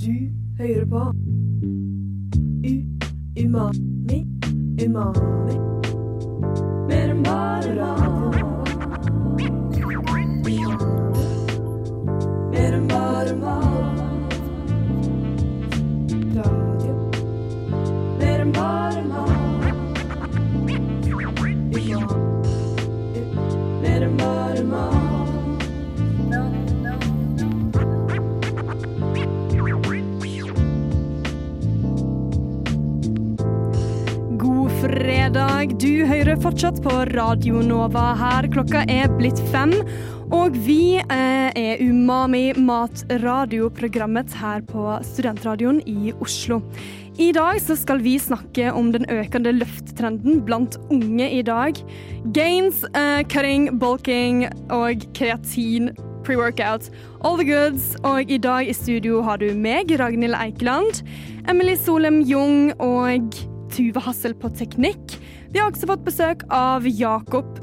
[0.00, 0.12] Du
[0.58, 0.98] hører på.
[2.64, 2.74] U
[3.44, 4.26] Umami
[4.84, 5.56] Umami.
[6.88, 7.99] Mer enn bare mat
[35.60, 35.78] fredag.
[35.80, 38.48] Du hører fortsatt på Radio Nova her.
[38.48, 39.72] Klokka er blitt fem.
[40.32, 46.62] Og vi eh, er Umami matradioprogrammet her på Studentradioen i Oslo.
[47.18, 51.74] I dag så skal vi snakke om den økende løfttrenden blant unge i dag.
[52.32, 55.90] Gains, eh, cutting, bulking og kreatin
[56.24, 56.90] pre-workout.
[57.22, 57.96] All the goods.
[58.04, 61.02] Og i dag i studio har du meg, Ragnhild Eikeland,
[61.48, 63.34] Emily Solem Jung og
[63.70, 65.18] Tuve Hassel på teknikk.
[65.50, 67.56] Vi har også fått besøk av Jakob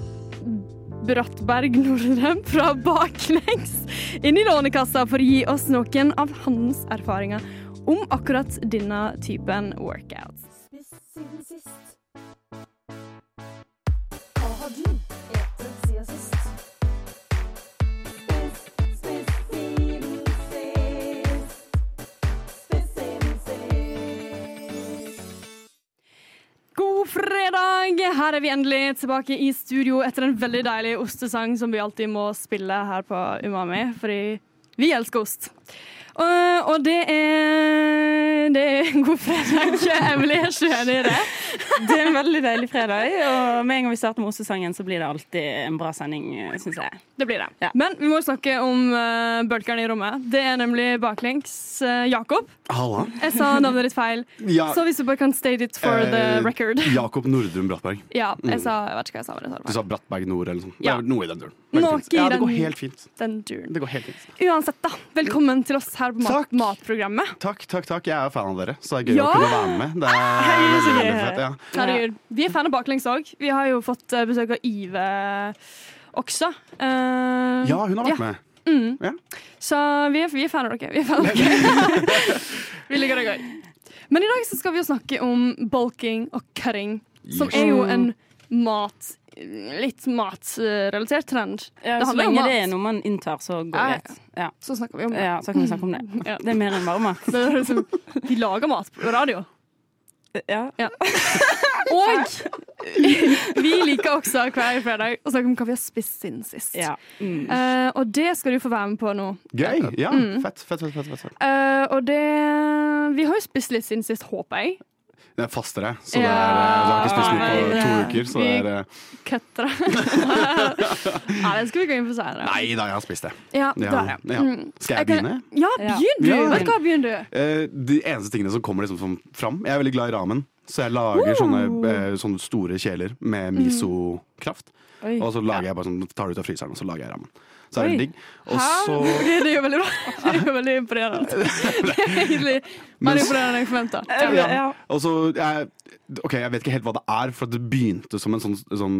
[1.07, 3.77] Brattberg Nordrem fra Baklengs
[4.19, 7.43] inn i Lånekassa for å gi oss noen av hans erfaringer
[7.87, 10.43] om akkurat denne typen workouts.
[27.97, 28.17] Fredag!
[28.17, 32.09] Her er vi endelig tilbake i studio etter en veldig deilig ostesang som vi alltid
[32.09, 34.39] må spille her på Umami, fordi
[34.77, 35.51] vi elsker ost.
[36.17, 39.83] Og, og det er Det er en god fredag.
[40.13, 41.17] Emily, er ikke enig i det?
[41.87, 44.85] Det er en veldig deilig fredag, og med en gang vi starter med Osesangen, så
[44.87, 46.23] blir det alltid en bra sending,
[46.63, 46.99] syns jeg.
[47.19, 47.47] Det blir det.
[47.61, 47.69] Ja.
[47.77, 50.23] Men vi må snakke om uh, bølgerne i rommet.
[50.31, 51.53] Det er nemlig baklengs
[51.85, 52.47] uh, Jakob.
[52.73, 53.03] Halla.
[53.21, 56.23] Jeg sa navnet ditt feil, Ja, så hvis du bare kan state it for the
[56.39, 56.81] eh, record.
[56.97, 58.01] Jakob Nordrum Brattberg.
[58.15, 58.63] Ja, jeg Mm.
[58.63, 59.35] sa, jeg vet ikke hva jeg sa.
[59.37, 59.83] Men jeg sa Du sa.
[59.91, 60.81] Brattberg Nord eller noe sånt.
[60.83, 60.97] Ja.
[60.97, 61.53] Det noe i den duren.
[62.15, 63.05] Ja, det går helt fint.
[63.19, 63.67] Den turen.
[63.75, 64.27] Det går helt fint.
[64.47, 64.91] Uansett, da.
[65.19, 66.51] Velkommen til oss her på mat Takk.
[66.61, 67.33] Matprogrammet.
[67.43, 68.07] Takk, takk, takk.
[68.07, 69.27] Jeg er fan av dere, så det er gøy Ja.
[69.27, 69.93] å kunne være med.
[70.01, 71.39] Det er Hei, veldig, veldig fett.
[71.43, 71.49] Ja.
[71.81, 72.17] Herregud.
[72.39, 73.31] Vi er fan av baklengs òg.
[73.39, 75.07] Vi har jo fått eh, besøk av Ive
[76.17, 76.49] også.
[76.81, 78.17] Uh, ja, hun har vært ja.
[78.23, 78.43] med.
[78.67, 78.97] Mm.
[78.99, 79.11] Ja.
[79.63, 79.77] Så
[80.13, 80.91] vi er, vi er fan av dere.
[80.95, 82.39] Vi, er fan av dere.
[82.91, 83.45] vi liker det gøy.
[84.09, 86.99] Men i dag så skal vi jo snakke om bulking og cutting,
[87.35, 87.57] som Yes.
[87.59, 88.09] er jo en
[88.49, 91.61] mat Litt matrelatert trend.
[91.85, 93.99] Ja, så lenge det er noe man inntar, så går Ja, det ja.
[93.99, 94.21] greit.
[94.41, 94.47] Ja.
[94.65, 95.21] Så snakker vi om det.
[95.27, 96.01] ja, så kan vi snakke om det.
[96.31, 96.37] Ja.
[96.41, 97.21] Det er mer enn bare mat.
[97.29, 97.83] Det er liksom,
[98.25, 99.43] vi lager mat på radio.
[100.49, 100.63] Ja.
[101.93, 102.25] Og
[103.61, 106.75] vi liker også hver fredag å snakke om hva vi har spist siden sist.
[106.77, 106.95] Ja.
[107.21, 107.45] Mm.
[107.49, 109.29] Uh, og det skal du få være med på nå.
[109.53, 109.85] Gøy.
[110.01, 110.41] Ja, Mm.
[110.43, 111.37] fett, fett, fett, fett, fett.
[111.41, 112.21] Eh, og det
[113.17, 114.77] Vi har jo spist litt siden sist, håper jeg.
[115.37, 116.33] Det er fastere, så det er, Ja.
[116.33, 118.25] eh, du har ikke spist noe på to det- uker.
[118.25, 118.81] Så det er eh.
[121.43, 122.43] Nei, det skal vi gå inn på senere.
[122.47, 123.31] Nei da, jeg har spist det.
[123.53, 123.99] Ja, Ja, det.
[124.33, 124.41] ja.
[124.41, 124.71] Mm.
[124.79, 125.35] Skal jeg begynne?
[125.53, 125.95] Ja, Ja.
[125.99, 126.29] begynn du!
[126.49, 127.13] Vet du hva, begynn du.
[127.31, 130.81] Eh, de eneste tingene som kommer liksom fram Jeg er veldig glad i ramen, så
[130.87, 134.67] jeg lager sånne, sånne store kjeler med miso-kraft.
[135.03, 137.11] Og så lager jeg bare sånn, tar det ut av fryseren, og så lager jeg
[137.13, 137.27] ramen.
[137.77, 137.93] Så er Oi.
[137.93, 138.19] det digg.
[138.47, 138.67] Og Hæ?
[138.87, 139.89] så Det, er jo veldig bra.
[140.23, 141.45] Det er jo veldig imponerende.
[141.87, 142.55] Det er egentlig
[142.99, 144.01] mer imponerende enn jeg forventa.
[144.09, 144.47] Ja.
[144.57, 144.65] Ja.
[144.93, 145.69] Og så jeg,
[146.23, 148.99] Ok, jeg vet ikke helt hva det er, for det begynte som en sånn, sånn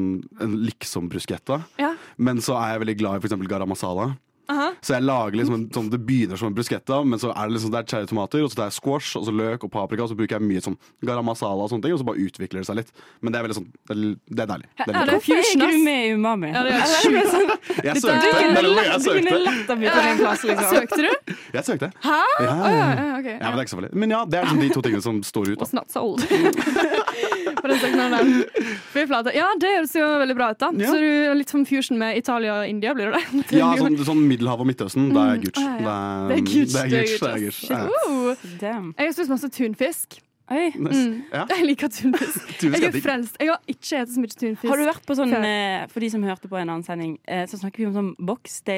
[0.67, 1.61] liksom-bruschetta.
[1.79, 1.93] Ja.
[2.19, 4.09] Men så er jeg veldig glad i eksempel garam masala.
[4.49, 4.69] Aha.
[4.81, 7.57] Så jeg lager liksom en, sånn, Det begynner som en bruschetta, men så er det
[7.57, 10.11] liksom det er cherrytomater, og så det er squash, og så løk og paprika, og
[10.11, 12.67] så bruker jeg mye sånn garam masala og sånne ting, og så bare utvikler det
[12.69, 12.91] seg litt.
[13.21, 14.03] Men det er veldig sånn Det er,
[14.37, 14.69] det deilig.
[14.77, 15.17] Det er det litt er.
[15.17, 15.73] Er fusion, ass.
[15.75, 16.51] du med i Umami?
[16.53, 17.31] Ja, det er sjukt.
[17.33, 17.51] sånn,
[17.87, 18.27] Jeg søkte.
[18.27, 19.41] Det det jeg Du kunne søkte.
[19.47, 20.71] lett ha bytta din plass, liksom.
[20.77, 21.35] Søkte du?
[21.57, 21.91] Jeg søkte.
[22.07, 22.19] Hæ?
[22.39, 22.87] Ja, ja, ja.
[22.87, 23.37] ja.
[23.37, 23.93] Ja, men det er ikke så farlig.
[23.97, 25.59] Men ja, det er liksom de to tingene som står ut.
[25.59, 25.65] Da.
[25.65, 26.23] snart not sold.
[27.61, 28.25] På den søknaden der.
[29.35, 30.67] Ja, det høres jo veldig bra ut, da.
[30.77, 30.87] Ja.
[30.91, 33.27] Så du er litt sånn fusion med Italia og India, blir det det?
[33.59, 35.65] Ja, sånn, sånn Middelhavet og Midtøsten, det er Gucci.
[35.65, 35.69] Mm.
[35.83, 35.97] Ja.
[36.27, 36.77] Det Det er Gucci.
[36.77, 36.83] Det
[37.33, 37.67] er Gucci.
[38.61, 38.79] Det er.
[38.79, 40.07] Uh, jeg har spist masse tunfisk.
[40.47, 40.69] Oi.
[40.79, 40.95] Nice.
[40.95, 41.23] Mm.
[41.33, 41.41] Ja.
[41.51, 42.39] Jeg liker tunfisk.
[42.63, 43.35] Jeg er frelst.
[43.41, 44.69] Jeg har ikke spist så mye tunfisk.
[44.71, 45.43] Har du vært på sånn, Før.
[45.43, 48.11] eh, for de som hørte på en annen sending, eh, så snakker vi om sånn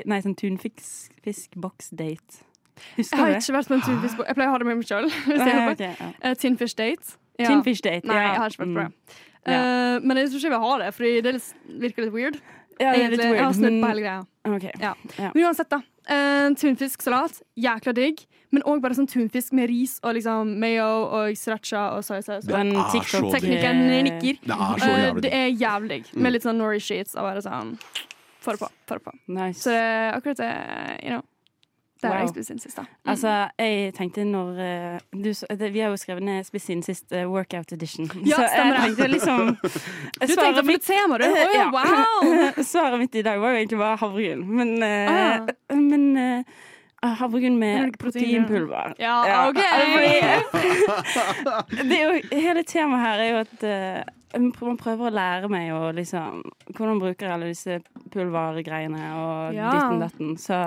[0.10, 2.32] Nei, sånn tunfisk-box-date.
[2.80, 3.42] Jeg Husker har du det?
[3.44, 5.08] ikke vært på en tunfisk Jeg pleier å ha det med meg sjøl.
[5.70, 6.08] Okay, ja.
[6.24, 7.06] Uh, Tinfish date.
[7.40, 7.50] Ja.
[7.50, 8.08] Tinfish date.
[8.08, 8.32] Nei, ja.
[8.34, 9.18] jeg har ikke vært på det.
[9.40, 9.50] Mm.
[9.50, 11.38] Uh, men jeg tror ikke jeg vil ha det, Fordi det er
[11.86, 12.42] virker litt weird.
[12.80, 13.38] Ja, det er litt Egentlig.
[13.38, 14.20] Jeg har snudd på hele greia.
[14.50, 14.66] Ok.
[14.80, 14.92] Ja.
[15.20, 15.32] Ja.
[15.36, 15.80] Men uansett, da.
[16.10, 18.22] Uh, tunfisksalat, jækla digg.
[18.50, 22.48] Men òg bare sånn tunfisk med ris og liksom mayo og sriracha og soyasaus.
[22.48, 24.40] Det Den TikTok-teknikken nikker.
[24.42, 25.40] Det er så Uh, jævlig det digg.
[25.40, 26.00] er jævlig.
[26.10, 26.22] Mm.
[26.24, 27.76] Med litt sånn nori sheets og bare sånn
[28.40, 28.70] Få det på.
[28.88, 29.12] Få det på.
[29.36, 29.60] Nice.
[29.60, 30.52] Så det er akkurat det,
[31.04, 31.24] you know.
[32.02, 32.34] Det har jeg Wow.
[32.34, 32.84] spist siden sist, da.
[33.12, 37.12] Altså, jeg tenkte når eh, du, det, Vi har jo skrevet ned spist siden sist
[37.12, 38.08] uh, workout edition.
[38.30, 39.58] Ja, så stemmer jeg tenkte liksom
[40.24, 41.26] Du tenkte på et tema, du?
[41.44, 42.64] Oh, ja, wow!
[42.64, 44.44] Svaret mitt i dag var jo egentlig bare havregryn.
[44.48, 45.76] Men, uh, Ah.
[45.76, 46.44] men uh,
[47.20, 48.96] havregryn med proteinpulver.
[49.00, 49.60] Ja, OK!
[51.84, 53.68] Det er jo, hele temaet her er jo at
[54.40, 56.44] man prøver å lære meg å liksom
[56.76, 57.80] Hvordan bruker jeg alle disse
[58.14, 59.72] pulvergreiene og Ja.
[59.74, 60.36] ditten datten.
[60.38, 60.60] Så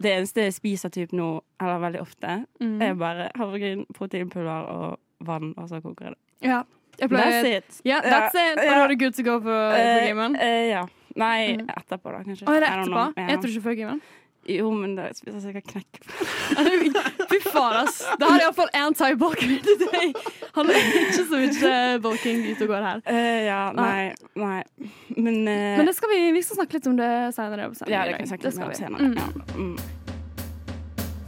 [0.00, 2.82] det eneste jeg spiser typ nå, eller veldig ofte, Mm.
[2.82, 6.48] er bare havregryn, proteinpulver og vann, og så koker jeg det.
[6.48, 6.62] Ja.
[7.00, 7.80] Jeg That's it.
[7.86, 8.58] Yeah, that's it.
[8.58, 8.74] Og Ja.
[8.74, 10.34] da er du good to go på, på Eh, gamen?
[10.34, 10.84] Uh, ja.
[11.16, 11.66] Nei, Mm.
[11.68, 12.46] etterpå, da, kanskje.
[12.46, 13.12] Å, er det etterpå?
[13.16, 13.26] Ja.
[13.28, 14.00] Jeg tror ikke før gamen.
[14.48, 15.98] Jo, men da spiser jeg sikkert knekk.
[17.30, 17.98] Fy faen, ass.
[18.20, 20.16] Da har jeg iallfall anti-bulking til deg.
[20.56, 21.72] Han er ikke så mye
[22.04, 23.02] bulking ute og går her.
[23.04, 24.62] Uh, ja, nei, nei.
[25.18, 27.68] Men, uh, Men det skal vi, vi skal snakke litt om det senere.
[27.68, 29.00] på Ja, det kan vi snakke litt om senere.
[29.04, 29.14] Mm.
[29.20, 29.28] Ja.
[29.58, 29.76] Mm.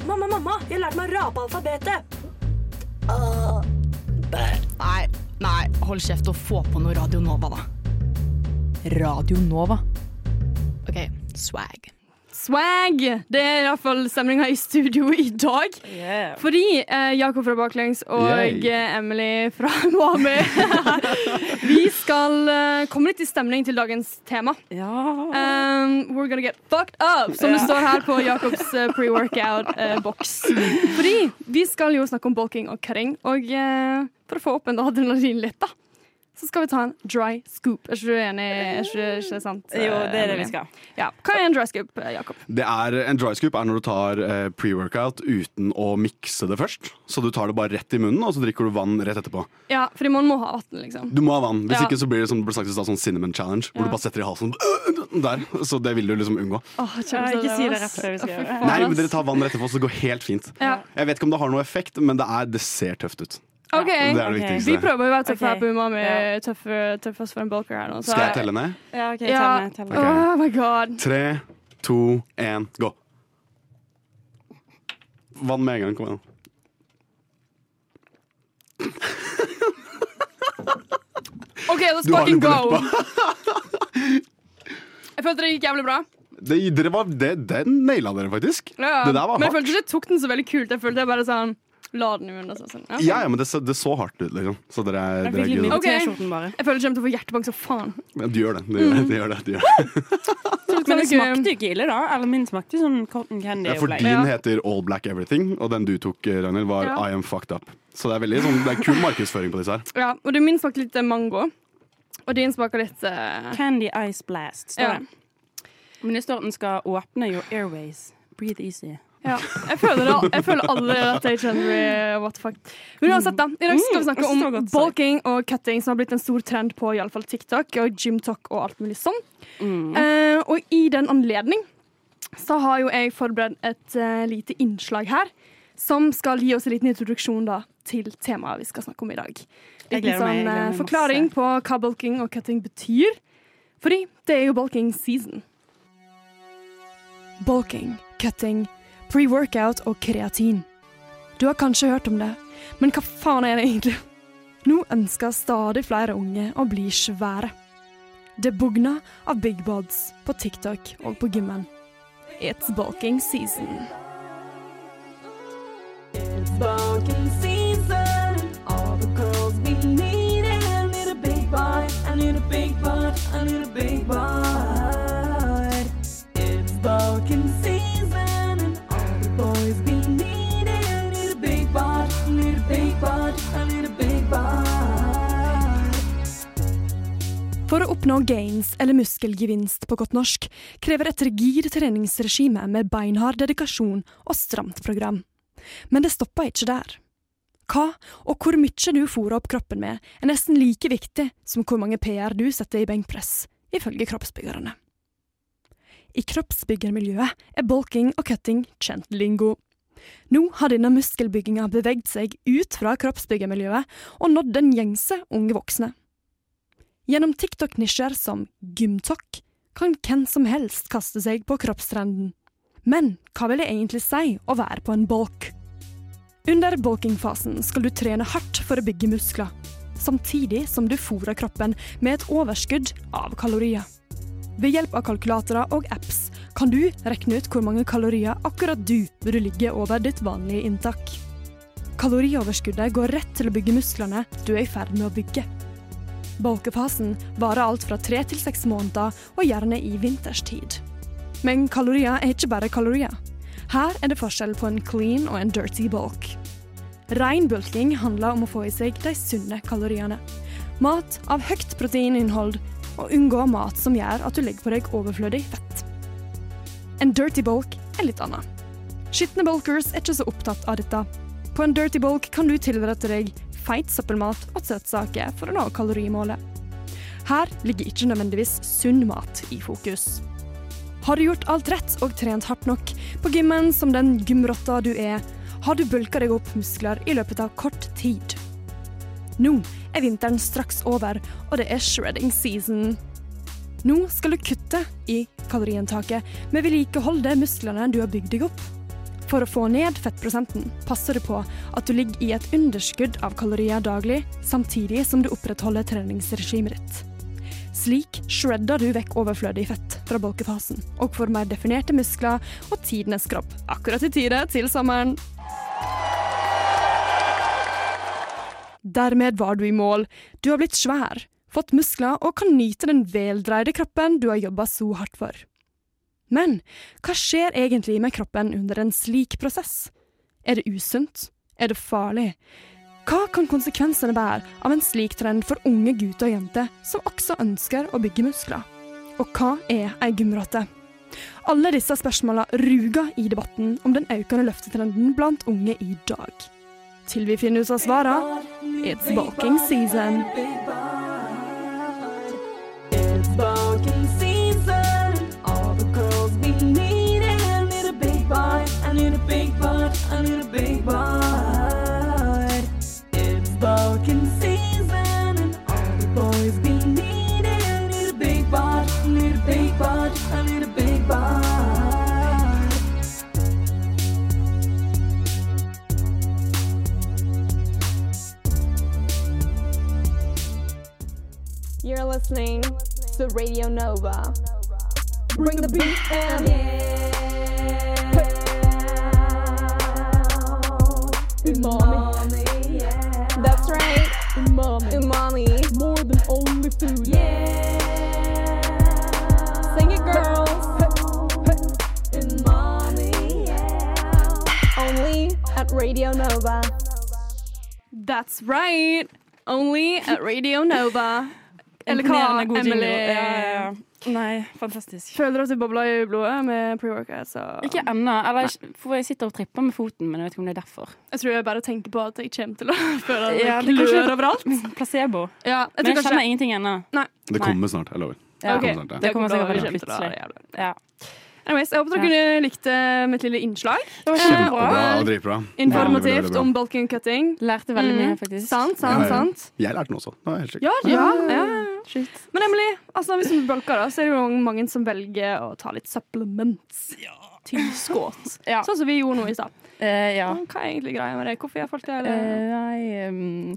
[0.09, 2.19] Mamma, mamma, jeg har lært meg å rape alfabetet.
[4.81, 5.03] Nei,
[5.45, 7.61] nei, hold kjeft og få på noe Radio Nova, da.
[8.97, 9.77] Radio Nova.
[10.89, 11.05] OK,
[11.37, 11.93] swag.
[12.41, 13.03] Swag!
[13.29, 15.75] Det er iallfall stemninga i studio i dag.
[15.93, 16.39] Yeah.
[16.41, 18.55] Fordi eh, Jakob fra Baklengs og Yay.
[18.65, 20.39] eh, Emily fra Mami
[21.69, 24.55] Vi skal eh, komme litt i stemning til dagens tema.
[24.73, 24.89] Ja.
[24.89, 30.33] Um, we're gonna get fucked up, som det står her på Jakobs eh, pre-workout-boks.
[30.97, 31.15] Fordi
[31.45, 34.81] vi skal jo snakke om bulking og cutting, og eh, for å få opp en
[34.81, 35.69] adrenalin litt, da,
[36.41, 37.89] så skal vi ta en dry scoop.
[37.91, 38.47] Er ikke du enig?
[38.49, 39.75] Er ikke, ikke det sant?
[39.77, 40.71] Jo, det er det vi skal.
[40.97, 41.11] Ja.
[41.27, 42.39] Hva er en dry scoop, Jakob?
[42.49, 46.57] Det er, en dry scoop er når du tar eh, pre-workout uten å mikse det
[46.61, 46.93] først.
[47.11, 49.45] Så du tar det bare rett i munnen, og så drikker du vann rett etterpå.
[49.73, 51.11] Ja, fordi man må ha vann, liksom.
[51.13, 51.67] Du må ha vann.
[51.69, 51.87] Hvis Ja.
[51.91, 53.91] ikke så blir det som det ble sagt i stad, sånn cinnamon challenge, hvor Ja.
[53.91, 54.55] du bare setter i halsen
[55.23, 55.45] der.
[55.69, 56.63] Så det vil du liksom unngå.
[56.79, 58.67] Åh, kjære, ikke si det rett før vi skal gjøre det.
[58.71, 60.53] Nei, men dere tar vann rett etterpå, så det går helt fint.
[60.61, 60.79] Ja.
[60.97, 63.41] Jeg vet ikke om det har noe effekt, men det, er, det ser tøft ut.
[63.73, 63.87] OK.
[63.87, 64.71] Det er det viktigste.
[64.73, 66.03] Vi prøver å være tøffe her på Umami.
[66.43, 67.97] Tøffe, Tøffe, for en bulker her nå.
[68.03, 68.73] så- Skal jeg telle ned?
[68.93, 69.27] Ja, OK, Ja.
[69.29, 69.75] tell ned.
[69.77, 69.99] Tell ned.
[69.99, 70.11] Okay.
[70.11, 70.99] Oh my god.
[70.99, 71.41] Tre,
[71.83, 72.93] to, én, gå.
[75.43, 75.95] Vann med en gang.
[75.97, 76.21] Kom igjen.
[81.69, 82.71] OK, let's fucking go.
[85.21, 85.99] Jeg følte det gikk jævlig bra.
[86.41, 88.71] Det, dere var, det, det naila dere faktisk.
[88.81, 89.57] Ja, Det der var men jeg hardt.
[89.59, 90.71] følte ikke jeg tok den så veldig kult.
[90.73, 91.51] Jeg følte jeg bare sånn
[91.93, 92.55] La den under.
[92.55, 92.69] munnen.
[92.71, 92.85] Sånn.
[92.89, 92.99] Ja.
[93.01, 94.57] Ja, ja, men det, så- det så hardt ut, liksom.
[94.71, 95.73] Så dere, er- Jeg dere er litt mye good.
[95.73, 95.85] på Ok.
[95.91, 96.53] T-skjorten, bare.
[96.57, 97.95] Jeg føler jeg kommer til å få hjertebank som faen.
[98.15, 98.67] Ja, Du gjør det.
[98.69, 100.87] Du gjør det, du gjør det, du gjør det.
[100.91, 101.99] Men det smakte jo ikke ille, da.
[102.15, 103.75] Eller min smakte sånn cotton Ja, candy.
[103.79, 104.23] for din Ja.
[104.25, 106.97] heter All Black Everything, og den du tok, eh, Ragnhild, var Ja.
[107.09, 107.69] I Am Fucked Up.
[107.93, 109.83] Så det er veldig sånn, det er kul markedsføring på disse her.
[109.97, 111.51] Ja, og det min smakte litt eh, mango.
[112.29, 113.53] Og din smaker litt uh...
[113.57, 114.99] Candy Ice Blast, står Ja.
[114.99, 115.07] det.
[116.03, 118.13] Men det står at den skal åpne your airways.
[118.37, 118.99] Breathe easy.
[119.21, 119.37] Ja.
[119.69, 122.55] Jeg føler, det, jeg føler alle at jeg kjenner what the fuck.
[123.03, 123.47] Men uansett, da.
[123.53, 126.23] I dag skal vi snakke Mm, om godt bulking og cutting, som har blitt en
[126.23, 129.19] stor trend på i alle fall TikTok og gymtalk og alt mulig sånn.
[129.61, 129.93] Mm.
[129.93, 131.67] Uh, og i den anledning
[132.39, 135.29] så har jo jeg forberedt et uh, lite innslag her.
[135.81, 139.21] Som skal gi oss en liten introduksjon da, til temaet vi skal snakke om i
[139.21, 139.45] dag.
[139.91, 141.37] Liten sånn meg forklaring masse.
[141.37, 143.17] på hva bulking og cutting betyr.
[143.81, 145.41] Fordi det er jo bulking season.
[147.49, 148.67] Bulking, cutting,
[149.11, 150.63] pre-workout og kreatin.
[151.39, 152.31] Du har kanskje hørt om det,
[152.79, 153.97] men hva faen er det egentlig?
[154.69, 157.51] Nå ønsker stadig flere unge å bli svære.
[158.41, 161.67] Det bugner av big bods på TikTok og på gymmen.
[162.41, 163.69] It's bulking season.
[166.15, 167.50] It's bulking season.
[188.01, 190.47] Oppnå gains eller muskelgevinst på godt norsk
[190.81, 195.19] krever et rigid treningsregime med beinhard dedikasjon og stramt program.
[195.93, 196.95] Men det stopper ikke der.
[197.69, 197.91] Hva
[198.25, 202.01] og hvor mye du fôrer opp kroppen med, er nesten like viktig som hvor mange
[202.01, 204.73] PR du setter i benkpress, ifølge kroppsbyggerne.
[206.17, 209.59] I kroppsbyggermiljøet er bulking og cutting kjent lingo.
[210.33, 215.93] Nå har denne muskelbygginga beveget seg ut fra kroppsbyggermiljøet og nådd den gjengse unge voksne.
[217.11, 219.41] Gjennom TikTok-nisjer som Gymtok
[219.75, 222.29] kan hvem som helst kaste seg på kroppstrenden.
[222.87, 225.49] Men hva vil det egentlig si å være på en bulk?
[226.53, 229.49] Under bulkingfasen skal du trene hardt for å bygge muskler,
[229.99, 233.83] samtidig som du fôrer kroppen med et overskudd av kalorier.
[234.63, 239.01] Ved hjelp av kalkulatorer og apps kan du regne ut hvor mange kalorier akkurat du
[239.25, 241.03] burde ligge over ditt vanlige inntak.
[241.99, 245.49] Kalorioverskuddet går rett til å bygge musklene du er i ferd med å bygge.
[246.41, 250.81] Bulkefasen varer alt fra tre til seks måneder, og gjerne i vinterstid.
[251.47, 253.13] Men kalorier er ikke bare kalorier.
[253.71, 256.33] Her er det forskjell på en clean og en dirty bulk.
[257.19, 260.19] Rein bulking handler om å få i seg de sunne kaloriene.
[260.83, 262.59] Mat av høyt proteininnhold,
[263.01, 265.85] og unngå mat som gjør at du legger på deg overflødig fett.
[267.01, 268.47] En dirty bulk er litt annet.
[269.11, 271.05] Skitne bulkers er ikke så opptatt av dette.
[271.57, 273.33] På en dirty bulk kan du tilrette deg
[273.71, 276.41] feit søppelmat og søtsaker for å nå kalorimålet.
[277.31, 280.19] Her ligger ikke nødvendigvis sunn mat i fokus.
[281.07, 284.91] Har du gjort alt rett og trent hardt nok på gymmen som den gymrotta du
[284.93, 285.23] er,
[285.63, 288.35] har du bulka deg opp muskler i løpet av kort tid.
[289.41, 289.55] Nå
[289.95, 292.97] er vinteren straks over, og det er shredding season.
[293.87, 295.23] Nå skal du kutte i
[295.53, 298.67] kaloriinntaket, men vedlikeholde musklene du har bygd deg opp.
[299.31, 303.37] For å få ned fettprosenten passer det på at du ligger i et underskudd av
[303.39, 307.05] kalorier daglig, samtidig som du opprettholder treningsregimet ditt.
[307.81, 313.29] Slik shredder du vekk overflødig fett fra bolkefasen og får mer definerte muskler og tidenes
[313.31, 315.15] kropp, akkurat i tide til sommeren.
[318.83, 320.09] Dermed var du i mål.
[320.43, 321.23] Du har blitt svær,
[321.53, 325.47] fått muskler og kan nyte den veldreide kroppen du har jobba så hardt for.
[326.31, 326.61] Men
[327.05, 329.91] hva skjer egentlig med kroppen under en slik prosess?
[330.47, 331.29] Er det usunt?
[331.59, 332.33] Er det farlig?
[333.11, 337.39] Hva kan konsekvensene være av en slik trend for unge gutter og jenter som også
[337.43, 338.63] ønsker å bygge muskler?
[339.21, 340.63] Og hva er ei gymrotte?
[341.51, 346.47] Alle disse spørsmåla ruger i debatten om den økende løftetrenden blant unge i dag.
[347.11, 348.39] Til vi finner ut av svarene,
[348.87, 350.23] it's bulking season.
[360.61, 362.65] Big butt.
[363.13, 365.37] It's bulking season.
[365.37, 367.47] And all the boys be needing.
[367.47, 368.53] I need a big.
[368.53, 370.21] I need a big butt.
[370.33, 371.47] I need a big butt.
[381.83, 382.63] You're listening
[383.17, 384.35] to Radio Nova.
[385.37, 387.00] Bring the beat in.
[391.63, 392.45] Umami.
[393.43, 394.09] That's right.
[394.37, 394.91] Umami.
[395.01, 395.47] Umami.
[395.79, 397.07] More than only food.
[397.07, 397.79] Yeah.
[399.77, 400.67] Sing it, girls.
[402.13, 403.47] Umami.
[403.47, 404.79] Yeah.
[404.79, 406.63] Only at Radio Nova.
[407.93, 409.09] That's right!
[409.47, 411.29] Only at Radio Nova.
[411.87, 412.83] Eller hva, Imponerende god jingle.
[412.83, 413.90] Emily?
[414.07, 414.41] Ja, ja, ja.
[414.41, 415.11] Nei, fantastisk.
[415.13, 417.29] Føler at du bobler i blodet med pre-workout?
[417.29, 418.15] Så Ikke ennå.
[418.31, 418.49] Eller
[418.81, 420.89] for jeg sitter og tripper med foten, men jeg vet ikke om det er derfor.
[421.13, 422.77] jeg tror jeg bare tenker på at jeg kommer til å
[423.09, 424.45] føle at Ja, det det er klør overalt.
[424.79, 425.27] Placebo.
[425.45, 426.75] Ja, jeg Men jeg jeg kjenner ingenting ennå.
[427.31, 427.93] Det kommer snart.
[427.93, 428.17] Jeg lover.
[428.43, 428.57] Ja.
[428.57, 428.99] Ok, kommer snart, ja.
[429.05, 430.17] Det kommer sikkert veldig plutselig.
[430.57, 430.73] Ja.
[431.47, 432.75] Anyways, jeg håper dere likte
[433.11, 433.79] mitt lille innslag.
[434.05, 434.99] Det var Kjempebra kjempebra.
[435.01, 435.37] og dritbra.
[435.59, 437.31] Informativt Veldig, veldig om balkan cutting.
[437.41, 438.19] Lærte veldig mye, Mhm.
[438.21, 438.47] faktisk.
[438.49, 439.09] Sant, sant, Ja, ja.
[439.09, 439.51] sant.
[439.59, 440.11] Jeg lærte den også.
[440.13, 440.63] Det var helt sykt.
[440.63, 441.45] Ja, ja, ja.
[442.33, 445.57] Men Emily, altså, hvis du bulker, da, så er det jo mange som velger å
[445.57, 446.95] ta litt supplements.
[447.45, 448.39] Tilskudd.
[448.47, 448.63] Ja.
[448.63, 449.51] Sånn som vi gjorde nå i stad.
[449.81, 450.29] Uh, ja.
[450.35, 451.39] Hva er egentlig greia med det?
[451.41, 451.95] Hvorfor gjør folk det?
[452.01, 452.19] Eller?
[452.21, 453.57] Uh, nei, um,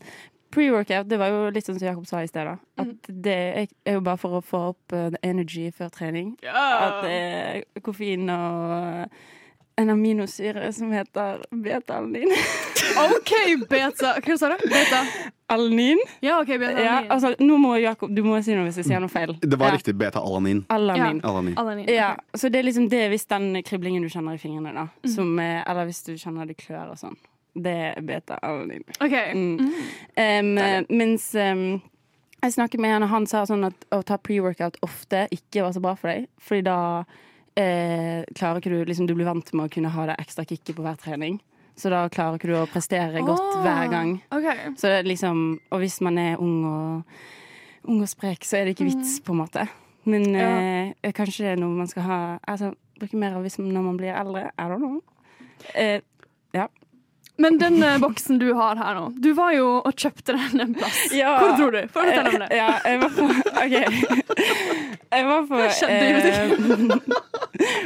[0.53, 2.45] Pre-workout, det var jo litt sånn som Jakob sa i sted.
[2.45, 2.57] da.
[2.83, 6.35] At det er jo bare for å få opp uh, energy før trening.
[6.45, 9.09] At det er koffein og
[9.75, 12.29] en aminosyre som heter beta-alanin.
[13.05, 13.31] OK,
[13.69, 14.17] beta.
[14.21, 14.67] Hva sa du?
[14.69, 15.01] Beta.
[15.53, 16.01] Alanin?
[16.21, 16.83] Ja, OK, beta.
[16.83, 19.35] Ja, altså, nå må Jakob, du må si noe hvis jeg sier noe feil.
[19.41, 19.79] Det var ja.
[19.79, 20.63] riktig beta-alanin.
[20.73, 21.21] Alanin.
[21.25, 21.57] Alanin.
[21.57, 21.89] Alanin.
[21.89, 25.09] Ja, så det er liksom det hvis den kriblingen du kjenner i fingrene, da.
[25.09, 27.17] Som er, eller hvis du kjenner det klør og sånn.
[27.53, 28.83] Det er beta-alanin.
[28.99, 29.13] OK.
[29.33, 29.59] Mm.
[30.17, 30.53] Um,
[30.97, 31.81] mens um,
[32.43, 35.75] jeg snakket med han, og han sa sånn at å ta pre-workout ofte ikke var
[35.75, 36.25] så bra for deg.
[36.43, 36.77] Fordi da
[37.55, 40.75] eh, klarer ikke du liksom, Du blir vant med å kunne ha det ekstra kicket
[40.75, 41.37] på hver trening.
[41.79, 43.61] Så da klarer ikke du å prestere godt Ah.
[43.63, 44.11] hver gang.
[44.35, 44.49] OK.
[44.77, 47.15] Så det er liksom, og hvis man er ung og,
[47.89, 49.67] ung og sprek, så er det ikke vits, på en måte.
[50.05, 53.81] Men eh, kanskje det er noe man skal ha Altså, bruke mer av hvis, når
[53.87, 54.49] man blir eldre.
[54.59, 54.99] I don't know.
[55.73, 56.01] Eh, ja.
[57.41, 60.75] Men den eh, boksen du har her nå, du var jo og kjøpte den en
[60.77, 60.99] plass.
[61.17, 61.31] Ja.
[61.41, 61.79] Hvor dro du?
[61.89, 62.49] Få fortelle om det.
[62.53, 63.25] Ja, jeg var på
[63.63, 63.75] OK.
[65.13, 66.93] Jeg var på eh,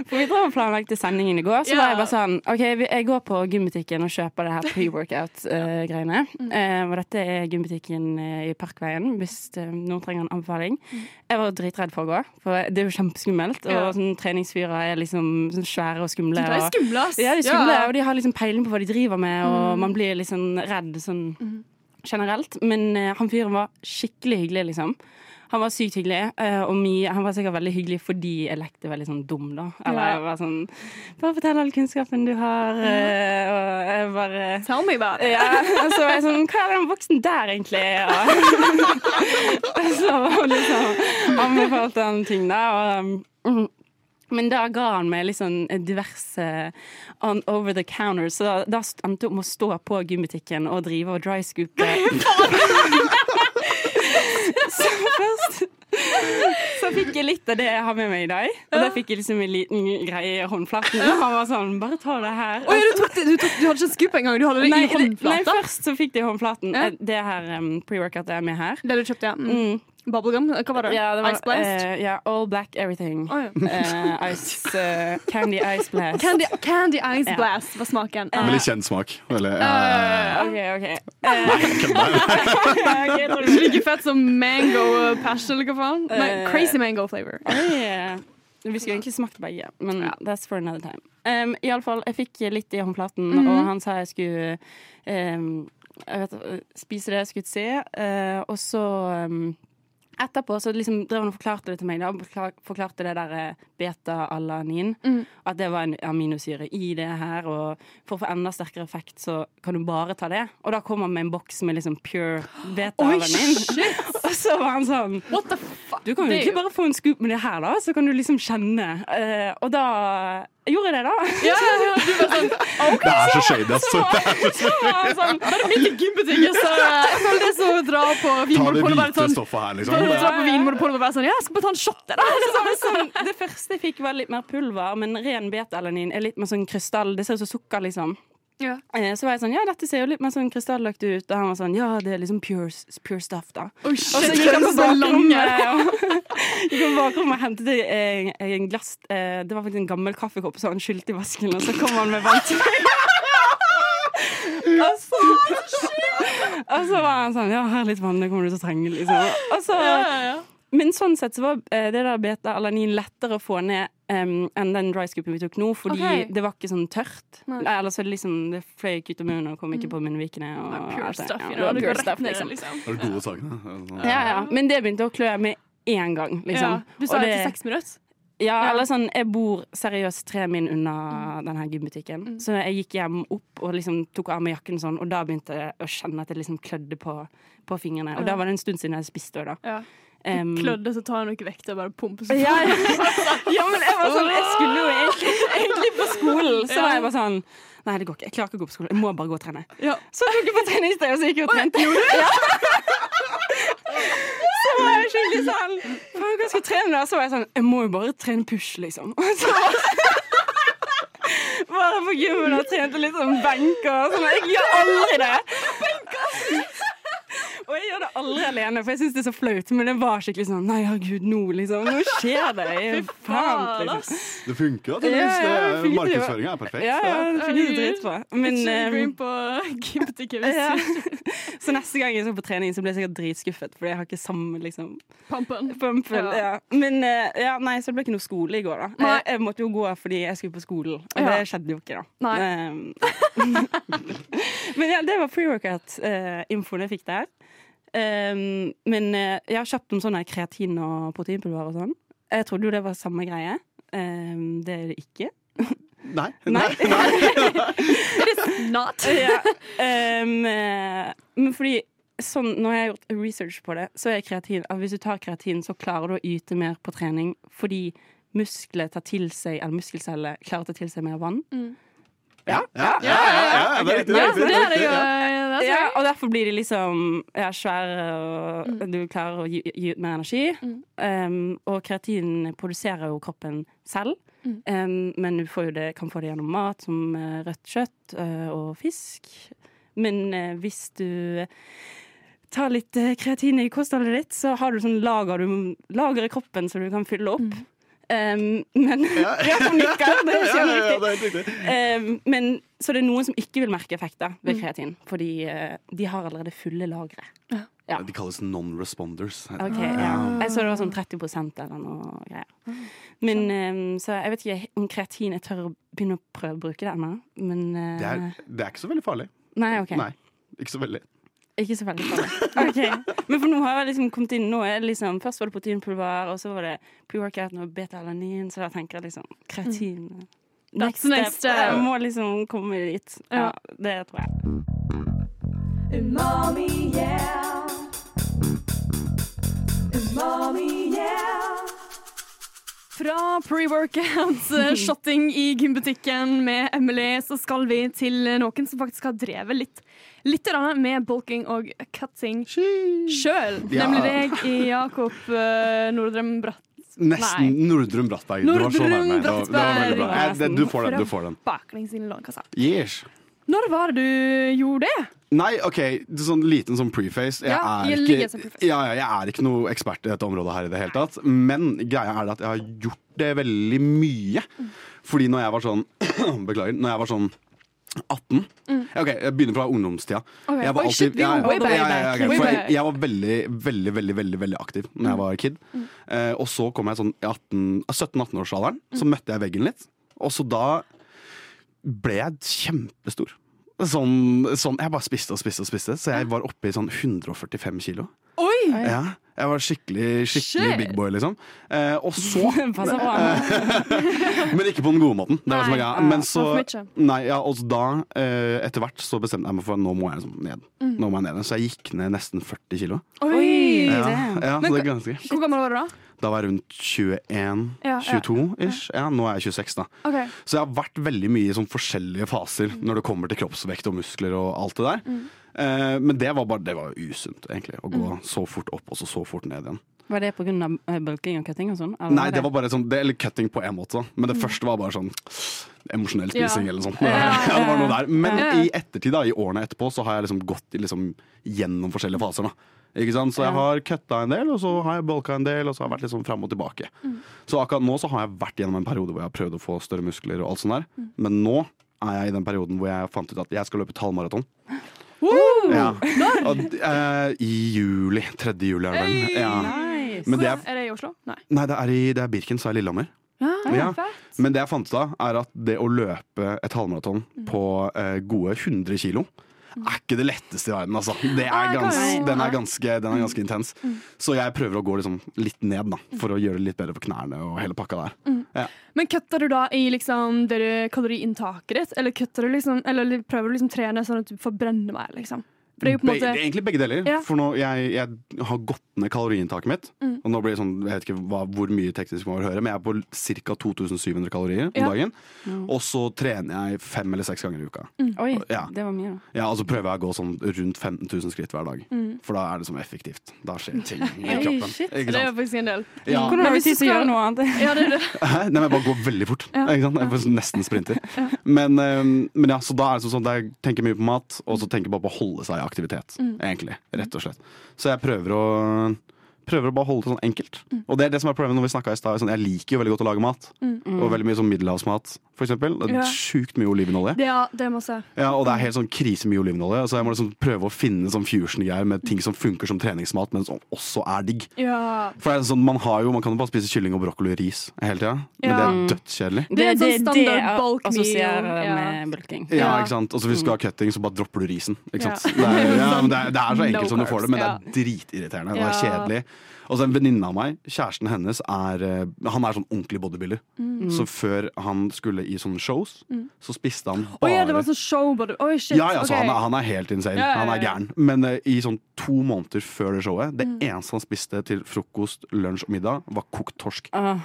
[0.07, 1.79] For vi drev og planlagte sendingen i går, så Ja.
[1.81, 6.21] var jeg bare sånn OK, jeg går på gymbutikken og kjøper det her pre-workout-greiene.
[6.51, 8.05] Eh, og dette er gymbutikken
[8.47, 10.77] i Parkveien, hvis noen trenger en anbefaling.
[11.27, 13.67] Jeg var dritredd for å gå, for det er jo kjempeskummelt.
[13.67, 16.39] Og sånn treningsfyrer er liksom sånn svære og skumle.
[16.39, 17.19] De er skumle, ass.
[17.19, 19.77] Ja, de er skumle, og de har liksom peiling på hva de driver med, og
[19.79, 21.23] man blir litt sånn redd sånn
[22.07, 22.57] generelt.
[22.61, 24.95] Men eh, han fyren var skikkelig hyggelig, liksom.
[25.49, 28.89] Han var sykt hyggelig, eh, og mye, han var sikkert veldig hyggelig fordi jeg lekte
[28.91, 29.69] veldig sånn dum, da.
[29.87, 30.57] Eller jeg var sånn
[31.21, 35.31] Bare fortell all kunnskapen du har, eh, og jeg bare Tell me about it.
[35.31, 35.61] ja,
[35.93, 37.85] så var jeg sånn Hva er den voksen der, egentlig?
[39.71, 42.81] Og så var han liksom anbefalte han ting der.
[42.81, 43.65] Og, mm,
[44.29, 46.47] men da ga han meg litt sånn diverse
[47.23, 50.83] on over the counter, så da, da endte jeg om å stå på gymbutikken og
[50.89, 51.87] drive og dry scoope.
[54.77, 55.65] så først
[56.81, 58.47] så fikk jeg litt av det jeg har med meg i dag.
[58.71, 61.01] Og da fikk jeg liksom en liten greie i håndflaten.
[61.01, 62.65] Og han var sånn Bare ta det her.
[62.69, 64.81] Oi, du, tok du, tok, du hadde ikke en scoop engang, du hadde det Nei,
[64.85, 65.33] i håndflata?
[65.33, 66.75] nei, først så fikk de håndflaten.
[66.75, 66.85] Ja.
[66.91, 68.83] Eh, Det her um, pre-workout er med her.
[68.83, 69.35] Det du kjøpte, ja.
[69.39, 69.79] Mm.
[70.07, 70.11] Mm.
[70.11, 70.47] Bubblegum?
[70.55, 70.93] Hva var det?
[70.95, 71.85] Ja, det var, Ice Blast?
[71.85, 73.31] Uh, ja, all black everything.
[73.31, 73.49] Oh, ja.
[73.55, 76.21] uh, ice, uh, candy ice blast.
[76.21, 77.35] Candy, candy Ice Ja.
[77.35, 78.29] Blast var smaken.
[78.33, 79.21] Veldig kjent smak.
[79.29, 79.57] Eller.
[80.47, 80.87] OK, OK.
[83.47, 86.07] Ikke like fett som mango uh, passion, eller hva faen?
[86.11, 86.51] Eh.
[86.51, 87.39] crazy mango flavor.
[87.45, 88.17] Eh,
[88.63, 91.01] Vi skulle egentlig smakt begge, men that's for another time.
[91.25, 93.49] Um, i alle fall, jeg fikk litt i håndflaten, -hmm.
[93.49, 94.57] og han sa jeg skulle
[95.07, 95.69] um,
[96.07, 97.83] jeg vet, spise det jeg skulle se.
[97.97, 98.79] uh, og så
[99.25, 99.55] um,
[100.19, 102.01] etterpå så liksom drev han og forklarte det til meg.
[102.01, 104.93] Da, forklarte det der eh, beta-alanin.
[105.05, 105.21] Mm.
[105.47, 107.47] At det var en aminosyre i det her.
[107.47, 110.45] Og for å få enda sterkere effekt, så kan du bare ta det.
[110.65, 112.43] Og da kom han med en boks med liksom pure
[112.77, 113.57] beta-alanin.
[114.25, 116.03] og så var han sånn What the fuck?
[116.05, 118.13] du kan jo egentlig bare få en scoop med det her, da, så kan du
[118.15, 118.87] liksom kjenne.
[119.07, 119.85] Uh, og da
[120.73, 121.13] gjorde jeg det, da.
[121.47, 122.49] Ja, ja, ja, du var sånn
[123.03, 124.01] Det er så shady, altså.
[124.57, 128.03] Så var han sånn, Bare midt i gymbutikken, så jeg føler det så å dra
[128.21, 130.07] på Ta det Vinmonopolet og bare hvite sånn stoffet her, liksom.
[130.07, 132.17] det dra på Vinmonopolet og bare sånn Ja, jeg skal bare ta en shot, jeg,
[132.19, 132.29] da.
[132.55, 136.13] så var det, sånn, det første jeg fikk, var litt mer pulver, men ren beta-alanin
[136.15, 137.15] er litt mer sånn krystall.
[137.17, 138.15] Det ser ut som sukker, liksom.
[138.59, 138.73] Ja.
[139.15, 141.25] Så var jeg sånn, ja, dette ser jo litt mer sånn krystallagt ut.
[141.29, 142.71] Og han var sånn, ja, det er liksom pure,
[143.05, 143.67] pure stuff, da.
[143.85, 145.85] Oi, Og så gikk han på bakrommet
[146.97, 150.81] og, og hentet en, en glass eh, Det var faktisk en gammel kaffekopp, så han
[150.81, 152.91] skylte i vasken, og så kom han med vann til meg.
[154.67, 155.21] Og så,
[156.75, 158.65] og så var han sånn Ja, her er litt vann, det kommer du til å
[158.65, 159.33] trenge, liksom.
[159.53, 160.37] Og så, Ja, ja, ja.
[160.71, 164.73] Men sånn sett så var eh, det der beta-alanin lettere å få ned um, enn
[164.75, 166.25] den dry scoopen vi tok nå, fordi okay.
[166.33, 167.41] det var ikke sånn tørt.
[167.47, 167.61] Nei.
[167.71, 170.49] Eller så liksom, det fløy ikke ut av munnen og kom ikke på munnvikene.
[170.59, 171.29] Og, Pure alt det.
[171.29, 171.69] stuff, Ja, you det know.
[171.71, 172.51] var pure stuff, liksom.
[172.51, 172.81] liksom.
[172.85, 174.01] Det gode sakene.
[174.03, 174.41] Ja, ja.
[174.51, 175.55] Men det begynte å klø med
[175.87, 176.81] én gang, liksom.
[176.81, 176.99] Ja.
[176.99, 177.95] Du sa Og det til seks minutter.
[178.39, 182.25] Ja, eller sånn, jeg bor seriøst tre min unna denne gymbutikken.
[182.27, 182.41] gymbutikken.
[182.43, 185.55] Så jeg gikk hjem opp og liksom tok av meg jakken sånn, og da begynte
[185.57, 187.15] jeg å kjenne at det liksom klødde på,
[187.65, 188.13] på fingrene.
[188.13, 188.25] Og Ja.
[188.27, 189.55] da var det en stund siden jeg spiste òg, da.
[189.63, 189.81] Ja.
[190.27, 192.75] Em, Klødde, så tar han noe vekt og bare pumper seg ja, ja.
[193.55, 196.57] ja, men jeg var sånn Jeg skulle jo egentlig, egentlig på skolen.
[196.67, 197.37] Så var jeg bare sånn
[197.87, 198.27] Nei, det går ikke.
[198.27, 198.91] Jeg klarer ikke å gå på skolen.
[198.91, 199.61] Jeg må bare gå og trene.
[199.79, 199.93] Ja.
[200.11, 201.79] Så tok jeg på treningsstedet, og så gikk jeg og trente.
[201.79, 201.85] Ja.
[204.57, 205.73] Så var jeg skikkelig sånn
[206.17, 207.01] Faen, hva skal jeg trene da?
[207.07, 209.07] Så var jeg sånn Jeg må jo bare trene push, liksom.
[209.39, 209.47] Så
[211.67, 214.27] Bare på gymmen og trente litt sånn benker og sånn.
[214.31, 215.37] Jeg gjør aldri det.
[217.67, 219.71] Og jeg gjør det aldri alene, for jeg syns det er så flaut.
[219.75, 221.87] Men det var skikkelig sånn Nei, herregud, nå liksom.
[221.87, 222.67] Nå skjer det.
[223.25, 224.21] Faen, liksom.
[224.47, 225.11] Det funker, da.
[225.11, 225.81] Ja, ja.
[225.97, 226.85] Markedsføringa er perfekt.
[226.87, 228.13] Ja, ja, det funker dritbra.
[228.31, 229.27] Men inn på
[230.47, 230.69] ja.
[231.65, 234.07] Så neste gang jeg skal på trening, så blir jeg sikkert dritskuffet, fordi jeg har
[234.07, 234.93] ikke samme liksom
[235.27, 235.73] pumpen.
[235.81, 236.35] Pumpen Ja.
[236.37, 236.53] Ja.
[236.71, 238.89] Men uh, ja, nei, så det ble ikke noe skole i går, da.
[239.03, 239.17] Nei.
[239.27, 241.35] Jeg, måtte jo gå fordi jeg skulle på skolen, og Ja.
[241.35, 242.05] det skjedde jo ikke, da.
[242.23, 242.37] Nei.
[242.71, 242.95] Um,
[244.79, 247.27] men ja, det var pre-workout-infoen jeg fikk der.
[247.97, 251.93] Ehm, men eh, jeg har kjøpt om sånne kreatin og proteinpulver og sånn.
[252.33, 253.57] Jeg trodde jo det var samme greie.
[253.95, 255.29] Um, det er det ikke.
[256.17, 256.31] Nei.
[256.47, 256.67] Nei.
[258.75, 259.05] Not.
[259.07, 259.37] ja.
[260.23, 261.79] um, eh, men fordi
[262.23, 265.21] sånn, når jeg har gjort research på det, så er kreatin at hvis du tar
[265.23, 267.91] kreatin, så klarer du å yte mer på trening fordi
[268.37, 271.41] muskler tar til seg, eller muskelceller klarer å ta til seg mer vann.
[272.47, 274.15] Ja, ja, ja, ja, ja, det er riktig.
[274.15, 275.36] Ja, det er det er riktig, jo.
[275.65, 275.75] Ja.
[275.75, 277.03] er Ja, og derfor blir de liksom
[277.35, 278.07] ja, svære,
[278.67, 280.43] og du klarer å gi, gi ut mer energi.
[280.97, 286.51] Um, og kreatin produserer jo kroppen selv, um, men du det, kan få det gjennom
[286.51, 289.29] mat som eh, rødt kjøtt uh, og fisk.
[289.97, 291.35] Men uh, hvis du
[292.53, 296.69] tar litt kreatin i kostholdet ditt, så har du sånn lager, du, lager i kroppen
[296.71, 297.57] så du kan fylle opp.
[298.07, 301.55] Um, men ja, ja, nikker, det er Ja, ja, ja, det er helt riktig.
[301.67, 302.45] Um, men,
[302.79, 304.37] så det er noen som ikke vil merke effekter Mm.
[304.47, 307.25] ved kreatin, fordi uh, de har allerede fulle lagre.
[307.87, 307.97] Ja.
[308.03, 309.45] De kalles non-responders.
[309.51, 309.67] Okay.
[309.69, 310.13] Ok, ja.
[310.43, 312.79] Jeg så det var sånn 30% eller noe greier.
[313.23, 316.63] Men, um, så jeg vet ikke om kreatin Jeg tør å begynne å prøve å
[316.67, 317.13] bruke det ennå.
[317.39, 319.27] Men eh, Det, er, det er ikke så veldig farlig.
[319.63, 319.95] Nei, OK.
[319.99, 320.11] Nei,
[320.59, 320.99] ikke så veldig.
[321.57, 322.31] Ikke så veldig farlig.
[322.69, 322.89] Okay.
[323.27, 325.55] Men for nå har jeg liksom kommet inn Nå er det liksom, Først var det
[325.55, 326.75] proteinpulver, og så var det
[327.09, 330.27] pre-workout og beta-alanin, så da tenker jeg liksom kreatin
[330.77, 331.55] That's next step.
[331.55, 333.17] Jeg må liksom komme dit.
[333.31, 334.29] Ja, det tror jeg.
[336.01, 337.69] Umami, yeah.
[339.95, 341.46] Umami, yeah.
[342.97, 349.05] Fra pre-workouts, eh, shotting i gymbutikken med Emily, så skal vi til noen som faktisk
[349.11, 349.81] har drevet litt,
[350.25, 350.49] litt
[350.81, 353.59] med bulking og cutting sjøl.
[353.69, 353.85] Ja.
[353.85, 356.63] Nemlig deg Jakob uh, Nordrem Bratt.
[356.97, 358.41] Nesten Nordrum Brattberg.
[358.41, 359.21] Du var så Nordrum nærme.
[359.21, 360.07] Det var, det var veldig bra.
[360.07, 360.51] Brattberg.
[360.51, 360.99] Eh, Du får den.
[360.99, 362.43] du får den Baklengs inn i Lånekassa.
[362.57, 363.03] Yes.
[363.47, 365.05] Når var det du gjorde det?
[365.37, 365.79] Nei, OK,
[366.23, 367.41] sånn liten sånn preface.
[367.43, 368.61] Jeg, Ja, er jeg ikke, preface.
[368.67, 371.17] ja, ja, jeg er ikke noe ekspert i dette området her i det hele tatt.
[371.23, 374.43] Men greia er at jeg har gjort det veldig mye.
[375.07, 375.83] Fordi når jeg var sånn
[376.47, 376.75] Beklager.
[376.79, 377.29] Når jeg var sånn
[378.07, 378.81] 18 Mm.
[378.99, 380.19] OK, jeg begynner fra ungdomstida.
[380.43, 380.63] Okay.
[380.65, 384.89] Jeg var Oi, shit, jeg, for jeg, jeg var veldig, veldig, veldig veldig, veldig aktiv
[384.93, 385.55] Når jeg var kid.
[386.11, 389.87] Eh, og så kom jeg sånn i 18 17-18-årsalderen, så møtte jeg veggen litt.
[390.19, 390.81] Og så da
[391.87, 393.31] ble jeg kjempestor.
[393.77, 396.89] Sånn, sånn, jeg bare spiste og spiste og spiste, så jeg var oppe i sånn
[396.89, 398.07] 145 kilo.
[398.41, 398.61] Oi!
[398.73, 399.03] Ja,
[399.37, 400.79] jeg var skikkelig, skikkelig Shit.
[400.81, 401.35] big boy, liksom.
[401.69, 402.49] Eh, og så
[404.57, 405.37] Men ikke på den gode måten.
[405.43, 406.05] Det var nei, som var greia.
[406.07, 406.45] Men så,
[406.97, 407.83] nei, ja, og da,
[408.17, 410.65] eh, etter hvert, så bestemte jeg meg for at nå må jeg liksom ned.
[410.81, 410.95] Mm.
[410.97, 411.45] Nå må jeg ned.
[411.45, 412.99] Så jeg gikk ned nesten 40 kilo.
[413.27, 413.45] Oi!
[413.91, 415.87] Ja, ja, så det er ganske Hvor gammel var du da?
[416.17, 418.03] Da var jeg rundt 21, Ja, ja.
[418.09, 418.87] 22-ish.
[418.95, 419.83] Ja, nå er jeg 26, da.
[420.07, 420.25] Okay.
[420.49, 423.85] Så jeg har vært veldig mye i sånn forskjellige faser når det kommer til kroppsvekt
[423.91, 425.03] og muskler og alt det der.
[425.05, 425.19] Mm.
[425.57, 427.79] Eh, men det var bare det var usunt, egentlig.
[427.81, 429.79] Å gå så fort opp og så så fort ned igjen.
[430.07, 430.69] Var det pga.
[431.03, 431.95] bulking og cutting og sånn?
[432.15, 434.05] Nei, det var bare sånn det, Eller cutting på en måte, da.
[434.15, 435.09] Men det første var bare sånn
[435.91, 436.71] emosjonell spising Ja.
[436.71, 437.01] eller noe sånt.
[437.03, 437.17] Ja,
[437.49, 438.07] Ja, det var noe der.
[438.07, 441.09] Men i ettertid, da, i årene etterpå, så har jeg liksom gått liksom
[441.43, 442.47] gjennom forskjellige faser.
[442.47, 442.55] da
[442.97, 443.35] ikke sant?
[443.35, 445.83] Så jeg har cutta en del, og så har jeg bulka en del, og så
[445.83, 446.87] har jeg vært sånn fram og tilbake.
[447.03, 447.17] Mm.
[447.45, 449.61] Så akkurat nå så har jeg vært gjennom en periode hvor jeg har prøvd å
[449.61, 450.87] få større muskler og alt sånt der.
[450.97, 451.09] Mm.
[451.27, 451.57] Men nå
[452.07, 455.05] er jeg i den perioden hvor jeg fant ut at jeg skal løpe tallmaraton halvmaraton.
[455.21, 455.87] Ja.
[456.45, 458.21] Og, eh, I juli.
[458.37, 458.53] 3.
[458.69, 459.35] juli er det vel.
[459.35, 459.53] Ja.
[459.65, 460.23] Nice.
[460.29, 461.13] Men det er, Er det i Oslo?
[461.27, 461.35] Nei.
[461.53, 463.07] nei, det er, i, det er Birken, så er Lillehammer.
[463.41, 463.89] Ja, Ja.
[464.41, 467.45] Men det jeg fant ut av, er at det å løpe et halvmaraton Mm.
[467.49, 467.61] på
[467.95, 469.25] eh, gode 100 kilo
[469.77, 471.15] er ikke det letteste i verden, altså.
[471.21, 473.73] Det er gans, den, er ganske, den er ganske intens.
[474.21, 476.95] Så jeg prøver å gå liksom litt ned, da, for å gjøre det litt bedre
[476.97, 478.71] for knærne og hele pakka der.
[478.97, 480.47] Men kutter du da i liksom
[480.93, 485.11] kaloriinntaket ditt, eller liksom Eller prøver du liksom trene sånn at du får brenne mer,
[485.13, 485.43] liksom?
[485.77, 487.03] For det er jo på en Be, måte egentlig begge deler.
[487.05, 487.19] Ja.
[487.21, 489.91] For nå, jeg, jeg har gått ned kaloriinntaket mitt.
[490.01, 490.15] Mm.
[490.25, 492.61] Og nå blir det sånn, Jeg vet ikke hva, hvor mye teknisk man vil høre,
[492.65, 492.93] men jeg er på
[493.45, 493.55] ca.
[493.61, 494.87] 2700 kalorier om Ja.
[494.89, 495.11] dagen.
[495.69, 497.85] Og så trener jeg fem eller seks ganger i uka.
[498.17, 498.65] Oi, Ja.
[498.73, 499.19] det var mye, da.
[499.37, 501.85] Ja, og så prøver jeg å gå sånn rundt 15 000 skritt hver dag.
[501.91, 502.19] Mm.
[502.25, 503.33] For da er det sånn effektivt.
[503.45, 504.69] Da skjer ting i Oi, kroppen.
[504.73, 504.89] shit.
[504.89, 505.85] Det er faktisk en del.
[506.07, 506.25] Ja.
[506.27, 507.53] Hvordan har du tid til å gjøre noe annet?
[507.67, 508.01] Ja, det er det.
[508.23, 509.47] Nei, men jeg bare går veldig fort.
[509.53, 509.67] Ja.
[509.67, 510.01] Ikke sant?
[510.01, 510.97] Jeg er nesten sprinter.
[511.45, 514.41] Men, eh, men ja, så da er det sånn at jeg tenker mye på mat,
[514.47, 516.17] og så tenker jeg bare på å holde seg i aktivitet.
[516.21, 516.33] Mm.
[516.39, 517.53] Egentlig, rett og slett.
[517.77, 518.41] Så jeg prøver å
[519.47, 520.57] Prøver å bare holde det sånn enkelt.
[520.91, 522.17] Og det er det som er problemet når vi snakka i stad.
[522.19, 523.45] Sånn, jeg liker jo veldig godt å lage mat.
[523.87, 525.77] Og veldig mye sånn middelhavsmat, for eksempel.
[525.79, 526.05] Det er Ja.
[526.09, 527.13] sjukt mye olivenolje.
[527.21, 527.97] Ja, det må jeg se.
[528.17, 529.83] Ja, og det er helt sånn krisemye olivenolje.
[529.87, 533.31] Så jeg må liksom prøve å finne sånn fusion-greier med ting som funker som treningsmat,
[533.33, 534.47] men som også er digg.
[534.57, 535.11] Ja.
[535.19, 537.31] For det er sånn, man, har jo, man kan jo bare spise kylling og brokkoli
[537.31, 538.57] og ris hele tida, men Ja.
[538.57, 539.45] det er dødskjedelig.
[539.55, 541.75] Det er en sånn standard det bulk meal, assosierer ja.
[541.75, 542.47] med bulking.
[542.51, 543.13] Ja, ikke sant?
[543.13, 544.77] Og så hvis du skal ha cutting, så bare dropper du risen.
[544.93, 545.37] Ikke sant?
[545.37, 545.47] Ja.
[545.53, 547.29] Det, er, ja, men det, er, det er så enkelt No som du får det,
[547.29, 548.53] men det er dritirriterende.
[548.57, 549.23] Det er kjedelig.
[549.69, 553.41] Og så En venninne av meg, kjæresten hennes, er eh, Han er sånn ordentlig bodybuilder.
[553.59, 553.89] Mm.
[553.91, 556.03] Så før han skulle i sånne shows,
[556.43, 558.77] så spiste han bare bare ja, det var sånn show oh, shit.
[558.77, 559.19] Ja, ja, så ok.
[559.19, 560.19] han, er, han er helt insane.
[560.21, 560.87] Ja, ja, Han er gæren.
[560.95, 563.59] Men uh, i sånn to måneder før det showet, det Mm.
[563.63, 566.89] eneste han spiste til frokost, lunsj og middag, var kokt torsk.
[566.93, 567.21] Åh,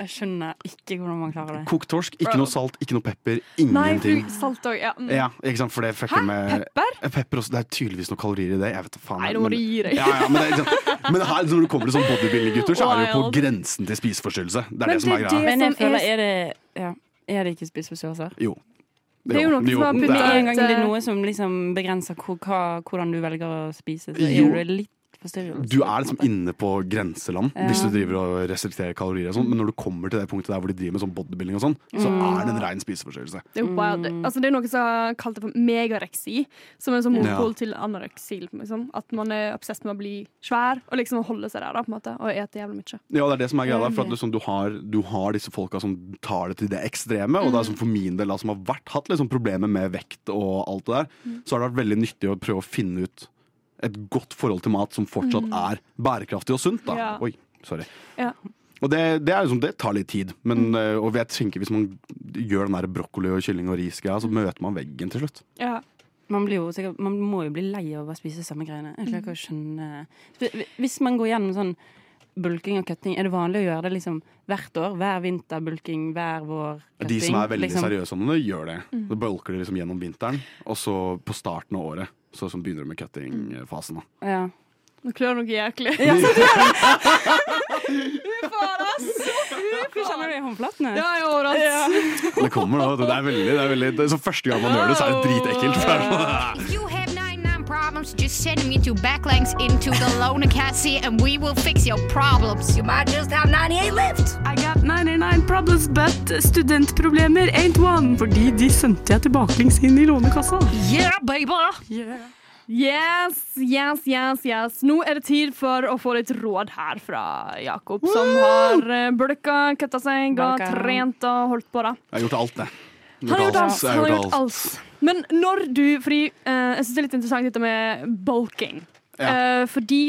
[0.00, 1.64] jeg skjønner ikke hvordan man klarer det.
[1.70, 4.92] Kokt torsk, ikke noe salt, ikke noe pepper, Nei, salt også, Ja.
[4.98, 5.10] mm.
[5.10, 6.24] Ja, ikke sant, for det fucker Hæ?
[6.26, 6.90] med Pepper?
[7.02, 8.72] Eh, Pepper også, Det er tydeligvis noen kalorier i det.
[8.74, 9.20] Jeg vet faen.
[9.20, 9.94] Nei, nå må du gi deg.
[9.94, 12.96] Ja, ja, men, det liksom, men her, når du kommer til sånn bodybuilding-gutter, så er
[13.04, 14.64] det jo på grensen til spiseforstyrrelse.
[14.70, 15.30] Det er Men det som er greia.
[15.30, 16.94] det- Men jeg er- føler, er det ja,
[17.26, 18.32] Er det ikke spiseforstyrrelser?
[18.38, 18.54] Jo.
[19.26, 22.14] Det er jo noe som Med er- en gang det er noe som liksom begrenser
[22.14, 24.50] hvor, hva, hvordan du velger å spise, så Jo.
[24.52, 24.90] er det litt.
[25.24, 27.66] Du er liksom inne på grenseland Ja.
[27.68, 30.52] hvis du driver og restrikterer kalorier og sånt, men når du kommer til det punktet
[30.52, 32.40] der hvor de driver med sånn bodybuilding og sånn, så Mm.
[32.40, 33.40] er det en rein spiseforstyrrelse.
[33.54, 34.06] Det er, wild.
[34.24, 36.46] Altså, det er noe som har kalt det for megareksi,
[36.78, 37.52] som er en sånn Ja.
[37.54, 38.48] til anoreksi.
[38.52, 38.90] Liksom.
[38.94, 41.88] At man er obsess med å bli svær og liksom holde seg der da, på
[41.92, 43.00] en måte, og ete jævlig mye.
[43.10, 43.92] Ja, det er det som er greia.
[43.94, 47.36] For at liksom, du, har, du har disse folka som tar det til det ekstreme.
[47.44, 49.92] Og det er som for min del, da, som har vært, hatt liksom problemer med
[49.92, 51.06] vekt og alt det der,
[51.44, 53.28] så har det vært veldig nyttig å prøve å finne ut
[53.86, 56.84] et godt forhold til mat som fortsatt er bærekraftig og sunt.
[56.86, 56.98] Da.
[56.98, 57.08] Ja.
[57.24, 57.32] Oi,
[57.66, 57.86] sorry.
[58.18, 58.32] Ja.
[58.82, 60.34] Og det, det, er liksom, det tar litt tid.
[60.44, 61.00] Men, mm.
[61.00, 61.88] og jeg tenker hvis man
[62.34, 65.44] gjør den der brokkoli og kylling og risgreia, så møter man veggen til slutt.
[65.60, 65.78] Ja.
[66.32, 68.94] Man, blir jo man må jo bli lei av å spise samme greiene.
[68.96, 71.74] Jeg klarer ikke å skjønne Hvis man går gjennom sånn
[72.34, 74.18] bulking og cutting, er det vanlig å gjøre det liksom
[74.50, 74.96] hvert år?
[75.00, 77.12] Hver vinter bulking, hver vår cutting?
[77.12, 77.86] De som er veldig liksom?
[77.86, 78.78] seriøse om det, gjør det.
[79.12, 82.82] Da bulker de liksom gjennom vinteren, og så på starten av året så som begynner
[82.82, 84.02] de med cutting-fasen.
[84.26, 84.48] Ja.
[85.04, 85.92] Nå klør det noe jæklig.
[89.94, 90.94] Kjenner du i håndflatene?
[90.96, 92.24] Ja, jeg er overalt.
[92.38, 92.86] Det kommer nå.
[93.02, 95.04] Det er veldig, det er veldig det er så Første gang man gjør det, så
[95.04, 95.76] er det dritekkelt.
[97.94, 101.98] problems, just send me to backlinks into the loaner cassie and we will fix your
[102.08, 102.76] problems.
[102.76, 104.38] You might just have 98 left.
[104.44, 106.10] I got 99 problems, but
[106.42, 108.16] studentproblemer ain't one.
[108.16, 110.58] Fordi de sendte jeg tilbakelengs inn i Lånekassa.
[110.90, 111.54] Yeah, baby.
[112.66, 114.80] Yes, yes, yes, yes.
[114.82, 117.24] Nå er det tid for å få litt råd her fra
[117.60, 121.84] Jakob, som har uh, bulka, kutta seg og trent og holdt på.
[121.84, 122.68] da Jeg har gjort alt, det.
[123.28, 124.80] Han har gjort alt.
[125.04, 128.82] Men når du Fordi eh, jeg syns det er litt interessant dette med bulking.
[129.14, 130.02] Eh, fordi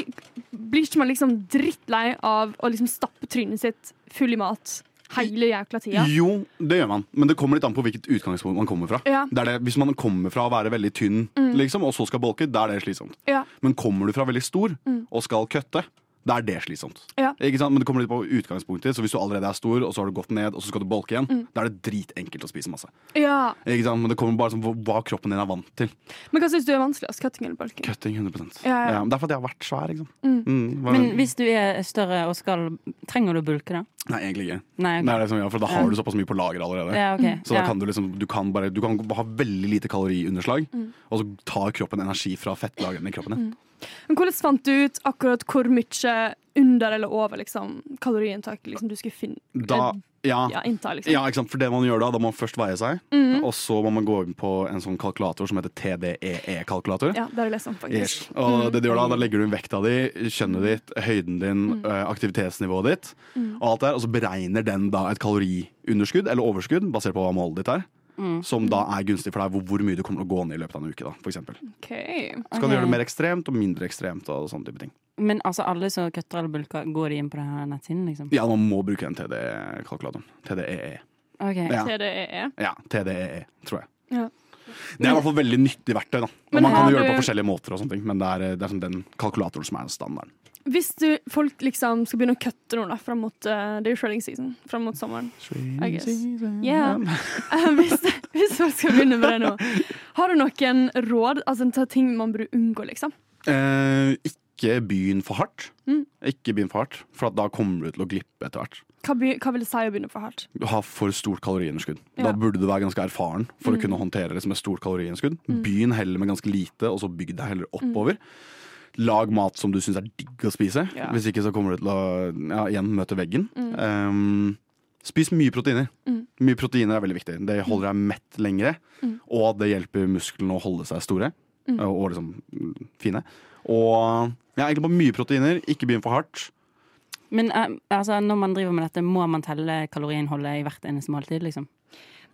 [0.50, 4.80] blir ikke man liksom drittlei av å liksom stappe trynet sitt full i mat
[5.16, 6.06] hele jækla tida?
[6.10, 9.02] Jo, det gjør man, men det kommer litt an på hvilket utgangspunkt man kommer fra.
[9.06, 9.26] Ja.
[9.30, 11.20] Det det, hvis man kommer fra å være veldig tynn,
[11.60, 13.14] liksom, og så skal bolke, da er det slitsomt.
[13.30, 13.44] Ja.
[13.62, 14.74] Men kommer du fra veldig stor
[15.06, 15.86] og skal kutte,
[16.26, 17.04] da er det slitsomt.
[17.18, 17.34] Ja.
[17.40, 17.72] Ikke sant?
[17.72, 18.96] Men det kommer litt på utgangspunktet.
[18.98, 20.82] Så hvis du allerede er stor, og så har du gått ned, og så skal
[20.82, 22.90] du bolke igjen, da er det dritenkelt å spise masse.
[23.16, 23.54] ja.
[23.66, 24.02] Ikke sant?
[24.02, 25.90] Men det kommer bare som hva- kroppen din er vant til.
[26.32, 27.22] Men hva syns du er vanskeligst?
[27.22, 27.86] Cutting eller bulking?
[27.86, 29.00] Cutting 100 Ja, ja.
[29.02, 29.90] men Det er fordi jeg har vært svær.
[29.94, 30.46] Ikke sant?
[30.48, 33.84] Mm, hva- Men hvis du er større og skal Trenger du å bulke, da?
[34.10, 34.62] Nei, egentlig ikke.
[34.78, 35.06] Nei, okay.
[35.06, 36.94] Det det som, ja, for da har du såpass mye på lager allerede.
[36.96, 37.42] Ja, ok.
[37.46, 37.66] Så da Ja.
[37.68, 40.68] kan du liksom Du kan, bare, du kan ha veldig lite kaloriunderslag,
[41.12, 43.54] og så tar kroppen energi fra fettlagene i kroppen din.
[44.08, 46.18] Men hvordan fant du ut akkurat hvor mye
[46.56, 49.92] under eller over liksom, kaloriinntak liksom, du skulle finne, Da,
[50.26, 50.94] ja, ja, innta?
[50.96, 51.12] Liksom.
[51.14, 51.52] ja, ikke sant?
[51.52, 53.02] For det man gjør da, da må man først veie seg,
[53.42, 57.12] og så må man gå inn på en sånn kalkulator som heter TDEE-kalkulator.
[57.18, 58.30] Ja, det har jeg lest om, faktisk.
[58.30, 58.38] Yes.
[58.40, 59.96] Og det du gjør da, da legger du inn vekta di,
[60.34, 63.12] kjønnet ditt, høyden din, eh, aktivitetsnivået ditt,
[63.60, 67.36] og alt der, og så beregner den da et kaloriunderskudd eller overskudd, basert på hva
[67.36, 67.86] målet ditt er.
[68.48, 70.60] Som da er gunstig for deg, hvor, hvor mye du kommer til å gå ned
[70.60, 71.08] i løpet av en uke.
[71.08, 71.58] da, for eksempel.
[71.78, 72.30] okay.
[72.50, 74.30] Så kan du gjøre det mer ekstremt og mindre ekstremt.
[74.32, 74.94] og sånne type ting.
[75.18, 78.32] Men altså alle som kutter eller bulker, går de inn på denne nettsiden, liksom?
[78.36, 80.26] Ja, man må bruke den TDE-kalkulatoren.
[80.48, 80.98] TDEE.
[81.40, 81.70] Okay.
[81.72, 81.84] Ja.
[81.88, 82.50] TDEE.
[82.68, 83.92] ja, TDEE, tror jeg.
[84.16, 84.30] Ja.
[84.66, 86.20] Det er i hvert fall veldig nyttig verktøy.
[86.26, 86.28] da.
[86.28, 88.58] Og man kan jo gjøre det på forskjellige måter, og sånne ting, men det er,
[88.60, 90.34] det er sånn den kalkulatoren som er standarden.
[90.66, 93.94] Hvis du, folk liksom skal begynne å kutte noe da, fram mot uh, Det er
[93.94, 94.54] jo shredding season.
[94.70, 95.28] Fram mot sommeren.
[95.86, 96.08] I guess.
[96.66, 96.98] Yeah.
[97.56, 98.02] Eh, hvis,
[98.34, 99.52] hvis folk skal begynne med det nå,
[100.18, 103.14] har du noen råd altså, til ting man burde unngå, liksom?
[103.46, 105.70] Uh, ikke begynn for hardt.
[105.86, 106.02] Mm.
[106.32, 108.82] Ikke begynn for hardt, for at da kommer du til å glippe etter hvert.
[109.06, 110.48] Hva, by, hva vil det si å begynne for hardt?
[110.58, 112.00] Du har for stort kaloriunderskudd.
[112.18, 112.32] Ja.
[112.32, 113.78] Da burde du være ganske erfaren for Mm.
[113.78, 115.38] å kunne håndtere det som et stort kaloriunderskudd.
[115.62, 118.18] Begynn heller med ganske lite, og så bygg deg heller oppover.
[118.98, 120.86] Lag mat som du syns er digg å spise.
[120.96, 121.10] Ja.
[121.16, 122.00] Hvis ikke så kommer du til å
[122.32, 123.50] ja, igjen møte veggen.
[123.56, 124.54] Um,
[125.06, 125.90] spis mye proteiner.
[126.10, 126.22] Mm.
[126.48, 127.40] Mye proteiner er veldig viktig.
[127.48, 128.76] Det holder deg mett lengre,
[129.28, 131.34] og det hjelper musklene å holde seg store
[131.66, 131.80] Mm.
[131.82, 133.22] og, og liksom mm, fine.
[133.74, 135.62] Og ja, egentlig bare mye proteiner.
[135.66, 136.44] Ikke begynn for hardt.
[137.34, 141.10] Men eh, altså, når man driver med dette, må man telle kaloriinnholdet i hvert eneste
[141.10, 141.66] måltid, liksom?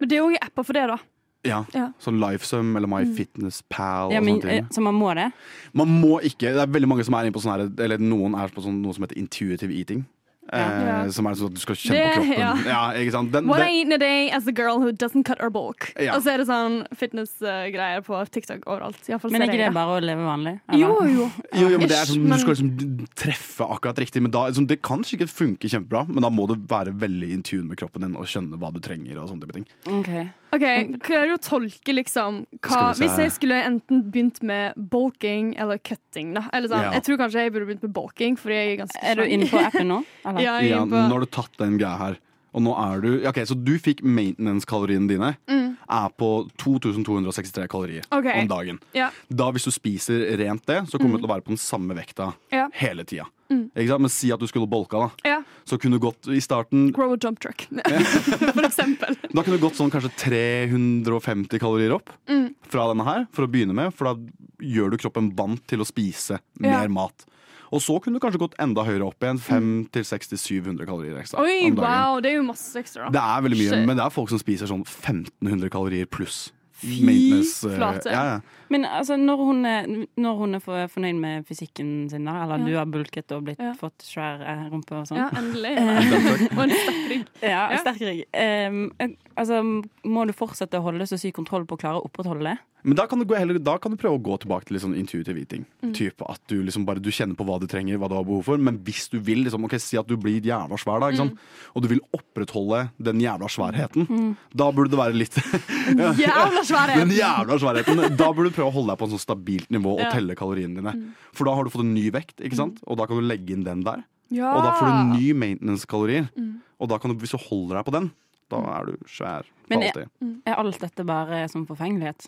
[0.01, 0.97] Men det er òg apper for det, da.
[1.43, 1.87] Ja, Ja.
[1.99, 4.63] Sånn Lifesum eller MyFitnessPal Ja, og sånne ting.
[4.63, 5.31] eh, så man må det?
[5.73, 8.35] Man må ikke, det er veldig mange som er inne på sånn her Eller noen
[8.37, 10.05] er på sånn, noe som heter intuitive eating.
[10.51, 11.07] Eh, Ja.
[11.11, 12.37] Som er sånn at du skal kjenne Det- på kroppen.
[12.39, 12.55] ja.
[12.65, 13.31] Ja, ikke sant?
[13.31, 15.93] Den, What I eat in a day as a girl who doesn't cut her bulk.
[15.99, 16.15] Ja.
[16.15, 18.97] Og så er det sånn fitness-greier på TikTok overalt.
[19.07, 20.59] I hvert fall Men er ikke det bare å leve vanlig?
[20.67, 20.79] eller?
[20.79, 21.31] Jo, jo.
[21.53, 24.21] jo, jo, men det er sånn, Du skal liksom treffe akkurat riktig.
[24.21, 27.43] Men da, liksom, det kan sikkert funke kjempebra, men da må du være veldig in
[27.43, 29.17] tune med kroppen din og skjønne hva du trenger.
[29.21, 29.65] og sånne type ting.
[29.87, 30.29] Ok.
[30.51, 30.63] OK,
[31.05, 32.89] klarer du å tolke liksom hva.
[32.97, 36.47] Hvis jeg skulle enten begynt med bulking eller cutting, da.
[36.53, 36.91] Eller sånn, Ja.
[36.97, 39.47] Jeg tror kanskje jeg burde begynt med bulking, fordi jeg er ganske Er du inne
[39.47, 40.01] på appen nå?
[40.25, 40.41] Eller?
[40.43, 42.19] Ja, Ja, på nå har du tatt den greia her.
[42.53, 45.37] Og nå er du Ok, Så du fikk maintenance-kaloriene dine.
[45.47, 45.77] Mm.
[45.91, 46.27] er på
[46.59, 48.41] 2263 kalorier okay.
[48.41, 48.79] om dagen.
[48.95, 49.09] Ja.
[49.29, 51.95] Da Hvis du spiser rent det, så kommer du til å være på den samme
[51.95, 52.67] vekta Ja.
[52.73, 53.25] hele tida.
[53.51, 53.99] Mm.
[54.01, 55.09] Men si at du skulle bolka, da.
[55.27, 55.39] Ja.
[55.67, 57.67] Så kunne du gått i starten Grow a jump truck,
[58.55, 59.17] for eksempel.
[59.35, 62.53] Da kunne du gått sånn kanskje 350 kalorier opp Mm.
[62.71, 63.93] fra denne her, for å begynne med.
[63.93, 64.15] For da
[64.63, 66.79] gjør du kroppen vant til å spise Ja.
[66.79, 67.25] mer mat.
[67.71, 69.39] Og så kunne du kanskje gått enda høyere opp igjen.
[69.39, 73.07] 500-700 kalorier ekstra Oi, wow, det er jo masse ekstra.
[73.11, 73.87] Det er veldig mye, Shit.
[73.87, 76.51] men det er folk som spiser sånn 1500 kalorier pluss.
[76.81, 78.09] Fy maintenance, eh, flate.
[78.11, 78.39] Ja, ja.
[78.71, 79.85] Men altså, når hun er,
[80.17, 82.65] når hun er fornøyd med fysikken sin, da, eller Ja.
[82.65, 83.73] du har bulket og blitt, Ja.
[83.77, 85.75] fått svær eh, rumpe og sånn Ja, endelig.
[86.57, 87.25] Og en sterk rygg.
[87.43, 87.77] Ja, Ja.
[87.83, 88.23] sterk rygg.
[88.33, 88.91] Um,
[89.41, 89.61] altså,
[90.07, 92.59] må du fortsette å holde så syk kontroll på å klare å opprettholde det?
[92.81, 94.81] Men da kan, du gå heller, da kan du prøve å gå tilbake til litt
[94.81, 95.67] sånn intuitive eating.
[95.85, 95.91] Mm.
[95.93, 98.41] Type at du liksom bare du kjenner på hva du trenger, hva du har behov
[98.47, 98.57] for.
[98.57, 101.37] Men hvis du vil liksom, okay, si at du blir jævla svær, da, sant?
[101.77, 104.31] og du vil opprettholde den jævla sværheten, Mm.
[104.57, 105.37] da burde det være litt
[106.25, 107.05] Jævla sværheten!
[107.05, 108.01] Den jævla sværheten.
[108.17, 110.09] Da burde du prøve å holde deg på en sånn stabilt nivå og Ja.
[110.15, 110.95] telle kaloriene dine.
[110.97, 111.13] Mm.
[111.37, 112.81] For da har du fått en ny vekt, sant?
[112.87, 114.03] og da kan du legge inn den der.
[114.31, 114.55] Ja.
[114.55, 116.29] Og da får du ny maintenance-kalorier.
[116.37, 116.61] Mm.
[116.81, 118.11] Og da kan du, hvis du holder deg på den,
[118.51, 120.03] da er du svær Men er,
[120.45, 122.27] er alt dette bare som forfengelighet?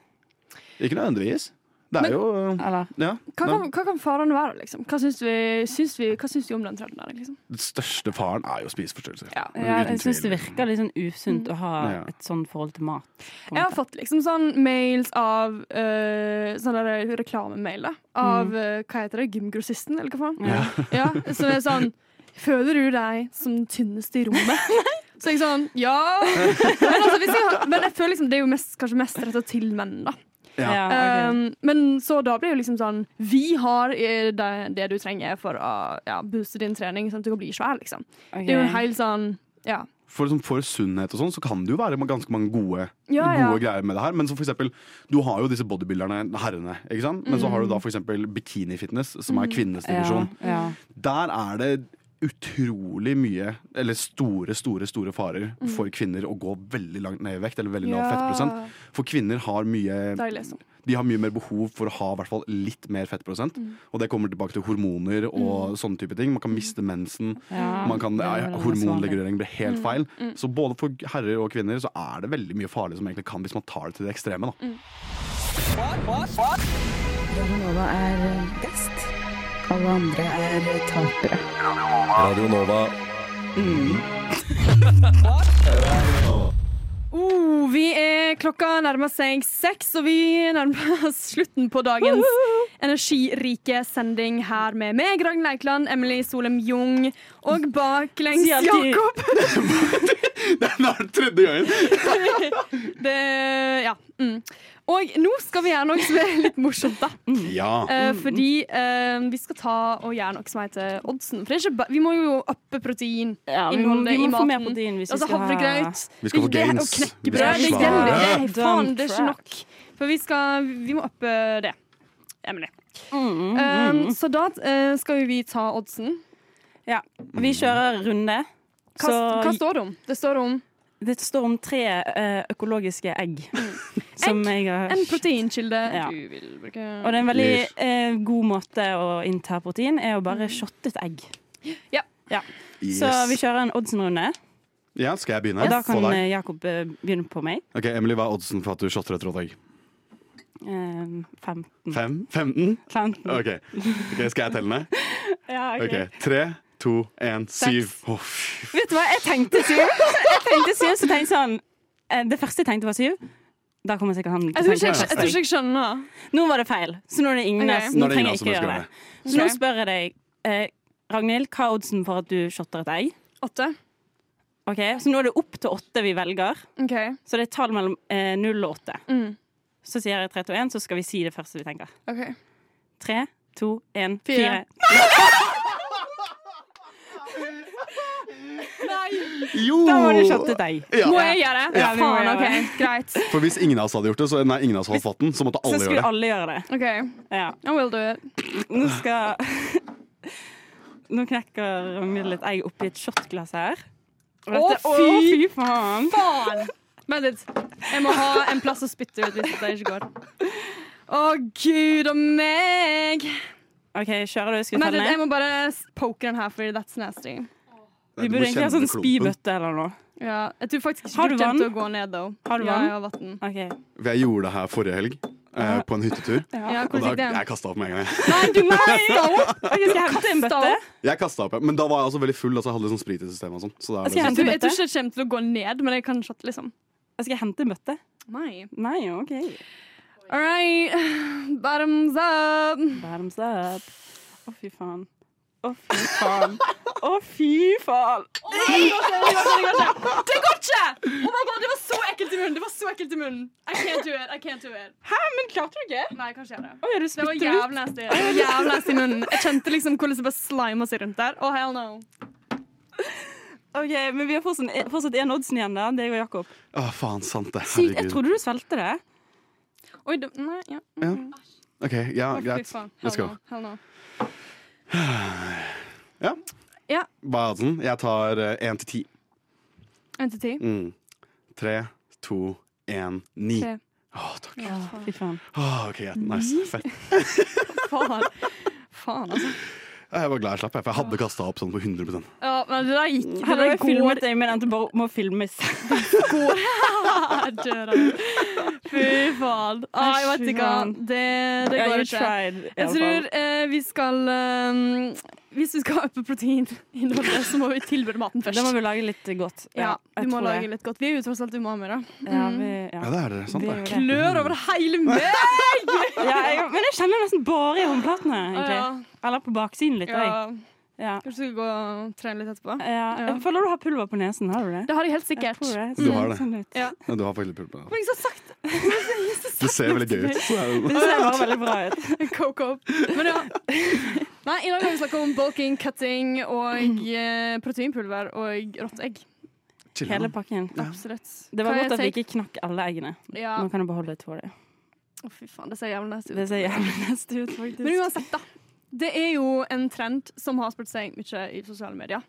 [0.80, 1.52] Ikke nødvendigvis.
[1.94, 2.88] Det Men- er jo Eller?
[2.98, 4.82] ja, Hva kan, hva kan farene være, liksom?
[4.90, 5.34] Hva syns vi,
[5.70, 7.36] syns vi, hva syns vi om den trenden der, liksom?
[7.54, 9.30] Den største faren er jo spiseforstyrrelser.
[9.36, 9.44] Ja.
[9.54, 12.00] Ja, jeg syns det virker litt sånn usunt å ha Ja.
[12.10, 13.04] et sånt forhold til mat.
[13.52, 16.82] Jeg har fått liksom sånn mails av øh, Sånn
[17.18, 18.56] reklamemail av Mm.
[18.56, 19.30] eh, Hva heter det?
[19.36, 20.48] Gymgrossisten, eller hva faen?
[20.48, 20.66] Ja.
[20.92, 21.94] Ja, som er sånn
[22.34, 24.58] Føler du deg som den tynneste i rommet?
[25.24, 25.96] Så jeg sånn Ja.
[26.20, 29.42] Men, altså, hvis jeg, men jeg føler liksom det er jo mest, kanskje mest retta
[29.54, 30.14] til menn, da.
[30.60, 31.30] Ja.
[31.32, 35.00] Um, men så da blir det jo liksom sånn Vi har eh, det, det du
[35.02, 35.72] trenger for å
[36.06, 38.06] ja, booste din trening, sånn at du kan bli svær, liksom.
[38.30, 38.46] Okay.
[38.46, 39.26] Det er jo en helt sånn
[39.66, 39.80] Ja.
[40.14, 43.32] For, liksom, for sunnhet og sånn, så kan det jo være ganske mange gode, Ja,
[43.34, 43.48] ja.
[43.50, 44.14] gode greier med det her.
[44.14, 44.70] Men så for eksempel,
[45.10, 47.26] du har jo disse bodybuilderne, herrene, ikke sant?
[47.26, 50.30] Men så har du da for eksempel bikini-fitness, som er kvinnenes divisjon.
[50.44, 50.94] Ja, ja.
[51.08, 51.72] Der er det
[52.24, 57.44] utrolig mye, eller store, store store farer for kvinner å gå veldig langt ned i
[57.44, 58.12] vekt, eller veldig lav Ja.
[58.14, 58.70] fettprosent.
[58.94, 60.16] For kvinner har mye
[60.86, 63.56] de har mye mer behov for å ha hvert fall litt mer fettprosent.
[63.94, 66.34] Og det kommer tilbake til hormoner og sånne type ting.
[66.34, 67.38] Man kan miste mensen.
[67.50, 70.06] Ja, Man kan, ja, hormonregulering blir helt feil.
[70.36, 73.42] Så både for herrer og kvinner så er det veldig mye farlig som egentlig kan
[73.42, 74.52] hvis man tar det til det ekstreme.
[74.52, 74.54] Da.
[77.64, 79.13] Nova er best.
[79.74, 81.38] Alle andre er tapere.
[82.14, 82.84] Radio Nova.
[87.14, 90.16] Oh, vi er Klokka nærmer seg seks, og vi
[90.56, 92.26] nærmer oss slutten på dagens
[92.82, 97.12] energirike sending her med meg, Ragnhild Eikland, Emily Solem Jung
[97.46, 99.22] og baklengs Jakob.
[100.64, 101.68] Den er den tredje gangen!
[103.06, 103.18] Det,
[103.86, 103.94] ja.
[104.20, 104.42] Mm.
[104.92, 107.08] Og nå skal vi gjøre noe som er litt morsomt, da.
[107.56, 107.70] Ja.
[107.88, 111.46] Eh, fordi eh, vi skal ta og gjøre noe som heter oddsen.
[111.46, 113.32] For det er ikke ba vi må jo uppe protein.
[113.48, 116.04] Ja, vi må, vi i må få mer protein hvis vi Altså skal ha havregrøt.
[116.26, 116.82] Vi skal få Det- gains.
[116.84, 117.40] Og knekkebrød.
[117.64, 118.44] Det gjelder.
[118.44, 119.56] Det faen, det er ikke nok.
[120.02, 121.74] For vi, skal, vi må uppe det.
[122.44, 122.68] Emily.
[123.14, 124.12] Mm, Um, mm.
[124.14, 126.18] så da uh, skal vi ta oddsen.
[126.86, 127.00] Ja.
[127.40, 128.42] Vi kjører runde.
[129.00, 129.16] Hva,
[129.48, 129.96] hva står det om?
[130.06, 130.60] Det står om
[131.08, 133.42] det står om tre eh, økologiske egg.
[134.24, 136.06] Som jeg har en proteinkilde Ja.
[136.12, 136.84] du vil bruke.
[137.04, 137.52] Og det er en veldig
[137.88, 141.24] eh, god måte å innta protein, er å bare shotte et egg.
[141.94, 142.04] Ja.
[142.32, 143.00] Yes.
[143.02, 144.30] Så vi kjører en oddsen-runde.
[145.00, 145.64] Ja, skal jeg begynne?
[145.66, 146.14] Og da kan deg.
[146.14, 147.62] eh, Jakob eh, begynne på meg.
[147.78, 149.54] Ok, Emily, hva er oddsen for at du shotter et rått egg?
[150.64, 151.66] Eh, 15.
[151.96, 152.20] Fem?
[152.32, 152.78] 15?
[152.94, 153.32] 15.
[153.34, 154.86] OK, Ok, skal jeg telle ned?
[155.52, 155.84] Ja, ok.
[155.90, 156.44] Ok, Tre,
[156.84, 157.94] to, én, syv.
[158.04, 159.80] Fy Vet du hva, jeg tenkte syv.
[159.80, 161.56] Jeg tenkte syv, så tenkte sånn
[162.12, 163.16] eh, Det første jeg tenkte var syv.
[163.84, 166.04] Da kommer sikkert han Jeg tror ikke jeg, jeg, tror ikke jeg skjønner.
[166.38, 167.90] Nå var det feil, så nå er det ingen okay.
[167.96, 169.02] Nå er trenger jeg ikke gjøre det.
[169.24, 170.16] Så nå spør jeg deg,
[170.48, 170.66] eh,
[171.14, 173.18] Ragnhild, hva er oddsen for at du shotter et egg?
[173.44, 173.74] Åtte.
[174.72, 176.60] Ok, Så nå er det opp til åtte vi velger.
[176.86, 177.12] Okay.
[177.28, 178.96] Så det er et tall mellom eh, null og åtte.
[179.12, 179.34] Mm.
[179.84, 181.92] Så sier jeg tre, to, én, så skal vi si det første vi tenker.
[182.08, 182.24] ok.
[183.04, 183.26] Tre,
[183.60, 184.64] to, én, Fire.
[184.80, 185.60] fire.
[189.54, 189.78] Jo!
[189.88, 190.80] Da må du shot til deg.
[190.96, 191.08] Ja.
[191.12, 191.82] Må jeg gjøre det?
[191.84, 192.72] Ja, Faen, OK.
[192.80, 193.16] Greit.
[193.32, 195.20] For hvis ingen av oss hadde gjort det, så nei, ingen av oss hadde fått
[195.24, 196.06] den, så måtte alle så gjøre det.
[196.10, 196.60] alle gjøre det.
[196.78, 196.86] OK.
[197.38, 197.48] Ja.
[197.68, 198.20] I will do it.
[198.74, 199.36] Nå skal
[201.14, 203.82] Nå knekker Ragnhild et egg oppi et shotglass her.
[204.48, 204.88] Å, fy!
[204.90, 204.94] Å,
[205.28, 206.08] fy faen!
[206.14, 206.64] Faen!
[207.12, 207.44] Vent litt.
[207.92, 210.08] Jeg må ha en plass å spytte ut hvis det ikke går.
[211.14, 211.22] Å,
[211.60, 213.28] gud og meg!
[213.94, 214.64] OK, kjører du?
[214.66, 215.50] Skal vi telle litt, jeg må bare
[216.00, 217.36] poke den her, fordi that's nasty.
[218.18, 219.92] Vi burde egentlig ha sånn spybøtte eller noe.
[220.22, 221.62] Ja, jeg tror faktisk ikke Har du vann?
[221.66, 222.20] å gå ned, da.
[222.48, 222.84] Har du ja, vann?
[222.86, 223.32] jeg har vann.
[223.42, 224.06] Ok.
[224.08, 225.16] Jeg gjorde det her forrige helg,
[225.58, 226.44] eh, på en hyttetur.
[226.54, 228.14] Ja, Og da jeg kasta opp med en gang.
[228.30, 229.00] Nei, du nei!
[229.10, 230.76] skal jeg hente en bøtte?
[231.10, 231.58] Jeg kastet opp.
[231.66, 233.58] Men da var jeg altså veldig full, altså jeg hadde litt sånn sprit i systemet.
[233.58, 234.52] og sånn Så jeg Jeg tror, sånn.
[234.54, 236.72] jeg tror ikke jeg kommer til å gå ned, men jeg kan shotte, liksom.
[237.20, 237.98] Skal jeg hente en bøtte?
[238.30, 238.66] Nei.
[238.78, 239.34] Nei, OK.
[240.30, 240.94] All right.
[241.66, 242.80] Bottoms up.
[243.02, 243.92] Bottoms up.
[244.48, 245.04] Å, fy faen.
[245.64, 246.56] Å, fy faen.
[247.08, 248.26] Å, fy faen.
[248.44, 250.82] Det går ikke!
[251.08, 252.58] Oh my god, Det var så ekkelt i munnen!
[252.58, 254.28] Det var så ekkelt i munnen I can't do it.
[254.28, 254.92] I can't do it.
[255.08, 256.04] Hæ, men klarte du ikke?
[256.20, 256.74] Nei, kanskje jeg gjør det.
[256.84, 258.10] Oi, Det var jævlig nasty.
[258.42, 259.24] Jævlig nasty i munnen.
[259.32, 261.40] Jeg kjente liksom hvordan det bare slima seg rundt der.
[261.40, 261.88] Oh, hell no.
[263.74, 265.88] OK, men vi har fortsatt, én en oddsen igjen, da.
[265.96, 266.52] Det og Jakob.
[266.76, 267.64] Å, faen, sant det.
[267.72, 268.04] Herregud.
[268.04, 268.92] Jeg trodde du svelgte det.
[270.04, 270.84] Oi, det, nei, ja.
[271.00, 271.16] Ja.
[271.88, 272.68] OK, ja, greit.
[272.68, 272.92] faen.
[273.00, 273.08] go.
[273.08, 273.40] Hell no.
[273.56, 273.76] Hell no.
[274.94, 276.36] Ja.
[276.90, 277.02] Ja.
[277.24, 277.82] Oddsen?
[277.82, 279.02] Jeg tar én til ti.
[280.20, 280.58] Én til ti.
[280.62, 280.94] Mm.
[281.58, 281.86] Tre,
[282.22, 283.62] to, én, ni.
[283.62, 283.78] Tre.
[284.14, 284.60] Å, takk.
[284.62, 285.40] Ja, fy faen.
[285.58, 286.20] Åh, OK, greit.
[286.22, 286.68] Nice.
[286.70, 286.86] Fett.
[287.92, 288.28] Faen.
[288.94, 289.50] Faen, altså.
[290.14, 292.90] Jeg var glad jeg slapp, for jeg hadde kasta opp sånn på 100% Ja, men
[292.90, 295.56] det der gikk det Hadde jeg filmet deg, men endte bare må filmes.
[297.66, 297.90] går.
[298.94, 299.06] Fy
[299.40, 299.84] faen.
[299.92, 300.70] Ah, jeg vet ikke.
[301.12, 301.24] Det,
[301.74, 302.24] det går ikke.
[302.78, 308.20] Jeg tror eh, vi skal eh, Hvis vi skal oppe proteininnholdet, så må vi tilberede
[308.22, 308.58] maten først.
[308.58, 309.68] Da må vi lage litt godt.
[309.78, 311.00] ja, jeg vi må lage litt godt.
[311.02, 312.00] Vi er jo tross alt umami, da.
[312.26, 312.58] Ja, Mm.
[312.60, 313.10] vi, Ja, ja.
[313.14, 313.42] det er det.
[313.54, 313.78] Sant, det.
[313.92, 315.22] Klør over hele meg!
[315.24, 319.06] Ja, jeg, men jeg kjenner nesten bare i håndflatene, egentlig.
[319.24, 320.10] Eller på baksiden litt.
[320.14, 320.24] Ja.
[320.24, 320.46] Ja.
[321.02, 321.16] Ja.
[321.24, 322.76] Kanskje du skal gå og trene litt etterpå?
[322.80, 323.06] Ja.
[323.18, 323.28] Ja.
[323.32, 324.52] Jeg føler du har pulver på nesen.
[324.54, 324.84] Har du det?
[324.88, 325.62] Det har jeg helt sikkert.
[325.66, 325.96] Jeg.
[325.98, 326.38] Du har det.
[326.38, 326.54] Sånn.
[326.78, 326.90] Ja.
[327.08, 327.88] Ja, du har faktisk pulver.
[327.90, 329.56] Men jeg har sagt det.
[329.64, 330.30] Det ser veldig gøy ut.
[330.30, 332.32] Det- ser bare veldig bra ut.
[332.38, 332.70] Coco.
[333.18, 333.42] Men ja.
[334.44, 339.22] Nei, I dag har vi snakka om bulking, cutting og eh, proteinpulver og rått egg.
[340.10, 340.70] Hele pakken.
[340.82, 341.30] Absolutt.
[341.54, 343.16] Det var er godt at vi ikke knakk alle eggene.
[343.38, 343.58] Ja.
[343.64, 344.54] Nå kan du beholde to av dem.
[345.24, 346.38] Å, fy faen, det ser jævlig nasty ut.
[346.42, 347.84] Det ser jævlig neste ut, faktisk.
[347.86, 348.42] Men uansett, da.
[348.94, 352.22] Det er jo en trend som har spurt seg mye i sosiale medier.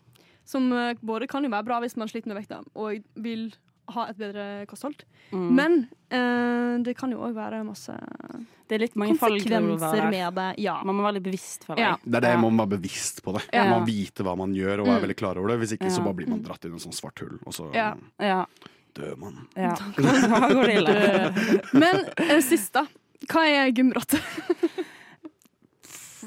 [0.45, 3.51] Som eh, både kan jo være bra hvis man sliter med vekta og vil
[3.93, 5.03] ha et bedre kosthold.
[5.29, 5.49] Mm.
[5.57, 5.75] Men
[6.09, 7.93] eh, det kan jo òg være masse
[8.65, 10.45] det er litt mange konsekvenser med det.
[10.65, 10.79] Ja.
[10.81, 11.83] Man må være litt bevisst for det.
[11.85, 11.91] Ja.
[12.01, 13.43] Det er det, man må være bevisst på det.
[13.53, 13.67] Ja.
[13.69, 15.03] Man må vite hva man gjør og være Mm.
[15.05, 15.57] veldig klar over det.
[15.61, 17.67] Hvis ikke så bare blir man dratt inn i en sånn svart hull, og så
[17.77, 17.91] Ja.
[18.17, 18.39] Ja.
[18.97, 19.37] dør man.
[19.55, 19.75] ja.
[20.01, 21.69] Da går det ille.
[21.77, 22.87] Men eh, sist, da.
[23.29, 24.17] Hva er gymrotte?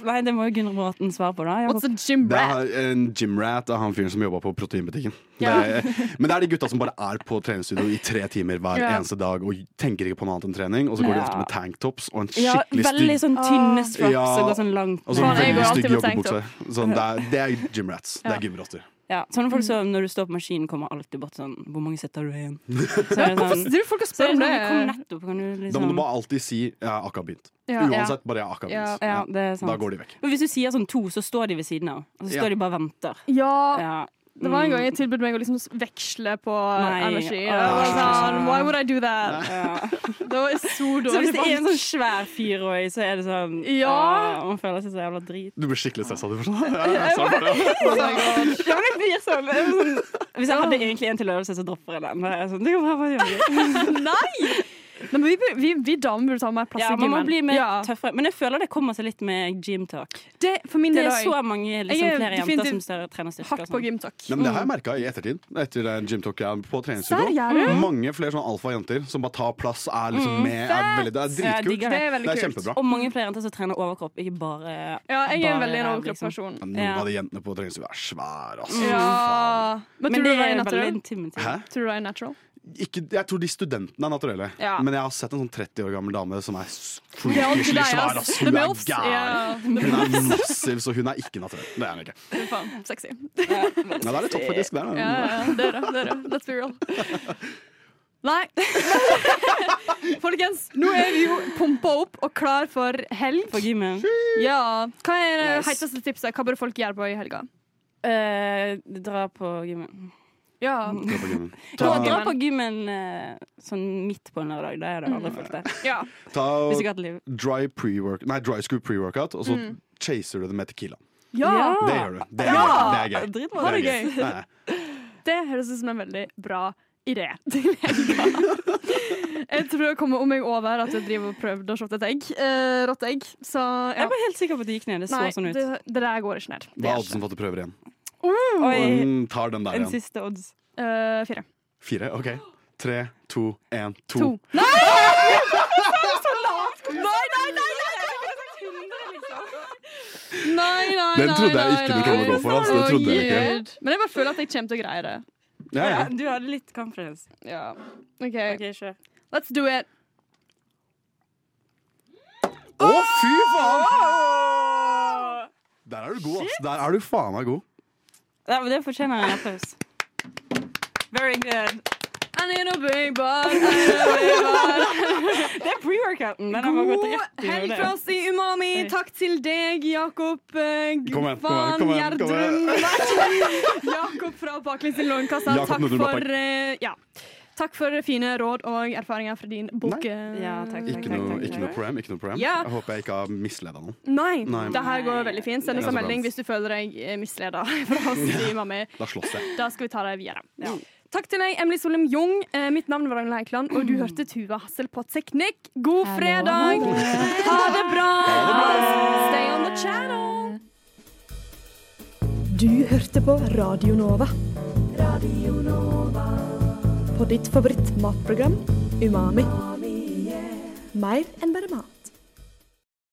[0.04, 1.56] Nei, det må jo Gunnar Bråten svare på, da.
[1.68, 2.68] What's a gym Det rat?
[2.68, 5.12] er en gymrat av han fyren som jobba på proteinbutikken.
[5.38, 5.54] Ja.
[5.60, 8.58] Det er, men det er de gutta som bare er på treningsstudio i tre timer
[8.58, 8.96] hver Ja.
[8.98, 10.88] eneste dag og tenker ikke på noe annet enn trening.
[10.90, 14.24] Og så går de ofte med tanktops og en Ja, veldig sånn tynne straps Ja.
[14.24, 15.02] og går sånn langt.
[15.06, 16.42] og så går veldig stygge stygg joggebukse.
[16.74, 18.20] Sånn, det, er, det er gymrats.
[18.22, 18.82] Det er gymrotter.
[19.08, 19.66] Ja, sånne folk Mm.
[19.66, 22.58] som når du står på maskinen, kommer alltid bort sånn Hvor mange setter du igjen?
[22.68, 24.68] Så er det sånn, sitter folk spør om det det?
[24.68, 27.50] sånn, nettopp, kan du Da må liksom du bare alltid si 'jeg har akkurat begynt'.
[27.68, 27.80] Ja.
[27.88, 29.02] Uansett, bare 'jeg har akkurat begynt'.
[29.02, 29.70] Ja, det er sant.
[29.72, 30.12] Da går de vekk.
[30.22, 32.04] Og hvis du sier sånn to, så står de ved siden av.
[32.20, 32.48] Og så står Ja.
[32.48, 33.14] de bare og venter.
[33.28, 34.06] Ja, Ja.
[34.40, 34.76] Det var en Mm.
[34.76, 37.40] gang jeg tilbød meg å liksom veksle på Nei, energi.
[37.48, 37.78] Oh.
[37.82, 39.48] Jeg sånn, Why would I do that?
[39.50, 39.78] Ja.
[40.28, 41.10] Det var så dårlig.
[41.12, 43.88] Så hvis det er en sånn svær fyr òg, så er det sånn Ja.
[44.42, 45.52] Å, Man føler seg så jævla drit.
[45.56, 46.28] Du blir skikkelig stressa.
[46.28, 46.58] Du sånn,
[47.48, 49.94] ja, men blir sånn, er sånn
[50.38, 52.24] Hvis jeg hadde egentlig en til øvelse, så dropper jeg den.
[52.28, 54.02] Er jeg sånn, det går bra, bare gjør det.
[54.04, 54.34] Nei!
[54.98, 57.40] Nei, men vi, vi, vi damer burde ta mer plass Ja, i man må bli
[57.42, 57.82] mer Ja.
[57.86, 58.12] tøffere.
[58.14, 60.10] Men jeg føler det kommer seg litt med gymtalk.
[60.40, 61.32] Det, for min Det del er også.
[61.32, 63.48] så mange liksom, er flere jenter som større, trener styrke.
[63.48, 63.84] Hardt på sånn.
[63.86, 64.14] gymtalk.
[64.28, 65.38] Nei, men det har jeg merka i ettertid.
[65.56, 67.28] Etter den gymtalken på treningsstudio.
[67.30, 67.74] Du?
[67.78, 70.42] Mange flere sånn alfajenter som bare tar plass, er liksom Mm.
[70.42, 70.70] med.
[70.70, 71.78] Er veldig, det er dritkult.
[71.78, 72.74] Det er Det er kjempebra.
[72.76, 75.86] Og mange flere jenter som trener overkropp, ikke bare Ja, jeg er en veldig en
[75.86, 75.94] liksom.
[76.02, 76.58] overkroppsperson.
[76.58, 76.98] Ja, Noen Ja.
[77.00, 78.82] av de jentene på treningsstudio er svære, altså.
[78.90, 79.80] Ja.
[80.00, 81.02] Men, Men tror det du det er veldig.
[81.68, 82.34] Tror du det er natural?
[82.76, 84.50] Ikke, jeg tror de studentene er naturelle.
[84.60, 84.74] Ja.
[84.84, 86.68] Men jeg har sett en sånn 30 år gammel dame som er
[87.18, 88.20] freakishly svær.
[88.20, 88.34] ass.
[88.42, 89.64] Hun er gæren.
[89.64, 89.78] Hun
[90.18, 91.66] er massiv, så hun er ikke naturell.
[91.74, 92.16] Det er hun ikke.
[92.52, 93.14] Faen, sexy.
[93.14, 94.76] Nei, det er litt topp, faktisk.
[94.76, 95.56] Det er, Ja, ja, ja.
[95.58, 95.82] Det er det.
[95.88, 96.18] det, er det.
[96.34, 96.74] Let's be real.
[98.28, 98.42] Nei.
[100.24, 103.46] Folkens, nå er vi jo pumpa opp og klar for helg.
[103.52, 104.02] For gymmen.
[104.42, 104.88] Ja.
[105.06, 106.34] Hva er det heiteste tipset?
[106.34, 107.44] Hva bør folk gjøre på i helga?
[108.02, 110.10] Uh, dra på gymmen.
[110.60, 110.92] Ja.
[110.92, 111.50] Dra på gymmen.
[111.78, 114.80] Ta, dra på gymmen eh, sånn midt på en lørdag.
[114.82, 115.62] Det har jeg aldri følt det.
[115.90, 115.98] ja.
[116.34, 117.20] ta Hvis ikke liv.
[117.28, 119.76] dry, pre-work, nei, dry scoop pre-workout, og så Mm.
[120.02, 120.96] chaser du det med tequila.
[121.36, 121.74] Ja.
[121.86, 122.20] Det gjør du.
[122.30, 122.66] Det er, Ja.
[122.66, 122.90] gøy.
[122.90, 123.32] det er gøy.
[123.36, 123.70] Dritbra.
[123.70, 124.04] Det gøy.
[124.16, 124.76] Nei, nei.
[125.28, 126.60] Det høres ut som en veldig bra
[127.08, 128.28] idé til helga.
[129.48, 132.02] Jeg tror jeg kommer om meg over at jeg driver og prøvde å slå et
[132.04, 132.24] egg.
[132.36, 133.22] Eh, rått egg.
[133.44, 133.94] Så ja.
[134.02, 135.00] Jeg var helt sikker på at det gikk ned.
[135.04, 135.54] Det så Nei, sånn ut.
[135.56, 136.66] det, det der går ikke ned.
[136.74, 137.72] Det Hva er er oddsen for at du prøver igjen?
[138.28, 139.90] Oi, Hun tar den der en igjen.
[140.00, 140.50] siste odds.
[140.78, 141.42] Eh, fire.
[141.80, 142.10] Fire?
[142.18, 142.28] OK.
[142.78, 142.98] Tre,
[143.28, 144.18] to, én, to.
[144.18, 144.28] To.
[144.54, 144.64] Nei!
[146.22, 146.84] Så lavt!
[146.94, 147.72] Nei, nei, nei!
[150.54, 152.74] Nei, nei, Den trodde jeg ikke du kom til å gå for, altså.
[152.78, 153.76] Det trodde jeg ikke.
[153.82, 155.16] Men jeg bare føler at jeg kommer til å greie det.
[155.76, 156.02] Ja, ja.
[156.08, 157.26] Du hadde litt confidence.
[157.44, 157.62] Ja.
[158.22, 158.36] OK.
[158.54, 158.94] OK, kjør.
[159.34, 159.88] Let's do it.
[162.78, 165.48] Å, fy faen!
[165.88, 166.58] Der er du god, ass.
[166.68, 167.64] Der er du faen meg god.
[168.48, 169.76] Ja, men det fortjener en applaus.
[171.10, 171.80] Very good.
[172.40, 173.50] I need a big butt.
[175.62, 176.52] Det er pre-workouten.
[176.52, 178.70] God helg fra oss i Umami.
[178.88, 180.96] Takk til deg, Jakob eh,
[181.42, 182.70] Van kom Gjerdrum.
[183.98, 185.56] Jakob fra Baklengs i Lånekassa.
[185.66, 186.94] Takk for, eh, ja.
[187.58, 190.04] Takk for fine råd og erfaringer fra din bok.
[190.06, 191.98] eh, Ja, takk, takk, Ikke noe, ikke noe problem.
[191.98, 192.38] Ikke noe problem.
[192.38, 192.60] Ja.
[192.62, 193.96] Jeg håper jeg ikke har misleda noen.
[194.06, 194.68] Nei, Nei.
[194.70, 195.64] det her går veldig fint.
[195.66, 198.84] Send oss en melding hvis du føler deg eh, misleda fra oss i Umami.
[198.98, 199.56] Da slåss jeg.
[199.58, 200.44] Da skal vi ta deg videre.
[201.10, 202.42] Takk til deg, Emily Solheim Jung.
[202.52, 205.70] Eh, mitt navn var Ragnhild Eikeland, og du hørte Tuva Hassel på teknikk.
[205.82, 206.84] God fredag!
[207.48, 208.08] Ha det bra!
[209.32, 210.60] Stay on the channel!
[212.60, 214.28] Du hørte på Radio Nova.
[214.98, 216.37] Radio Nova
[217.18, 218.54] på ditt favorittmatprogram
[219.02, 219.42] Umami.
[220.94, 221.97] Mer enn bare mat.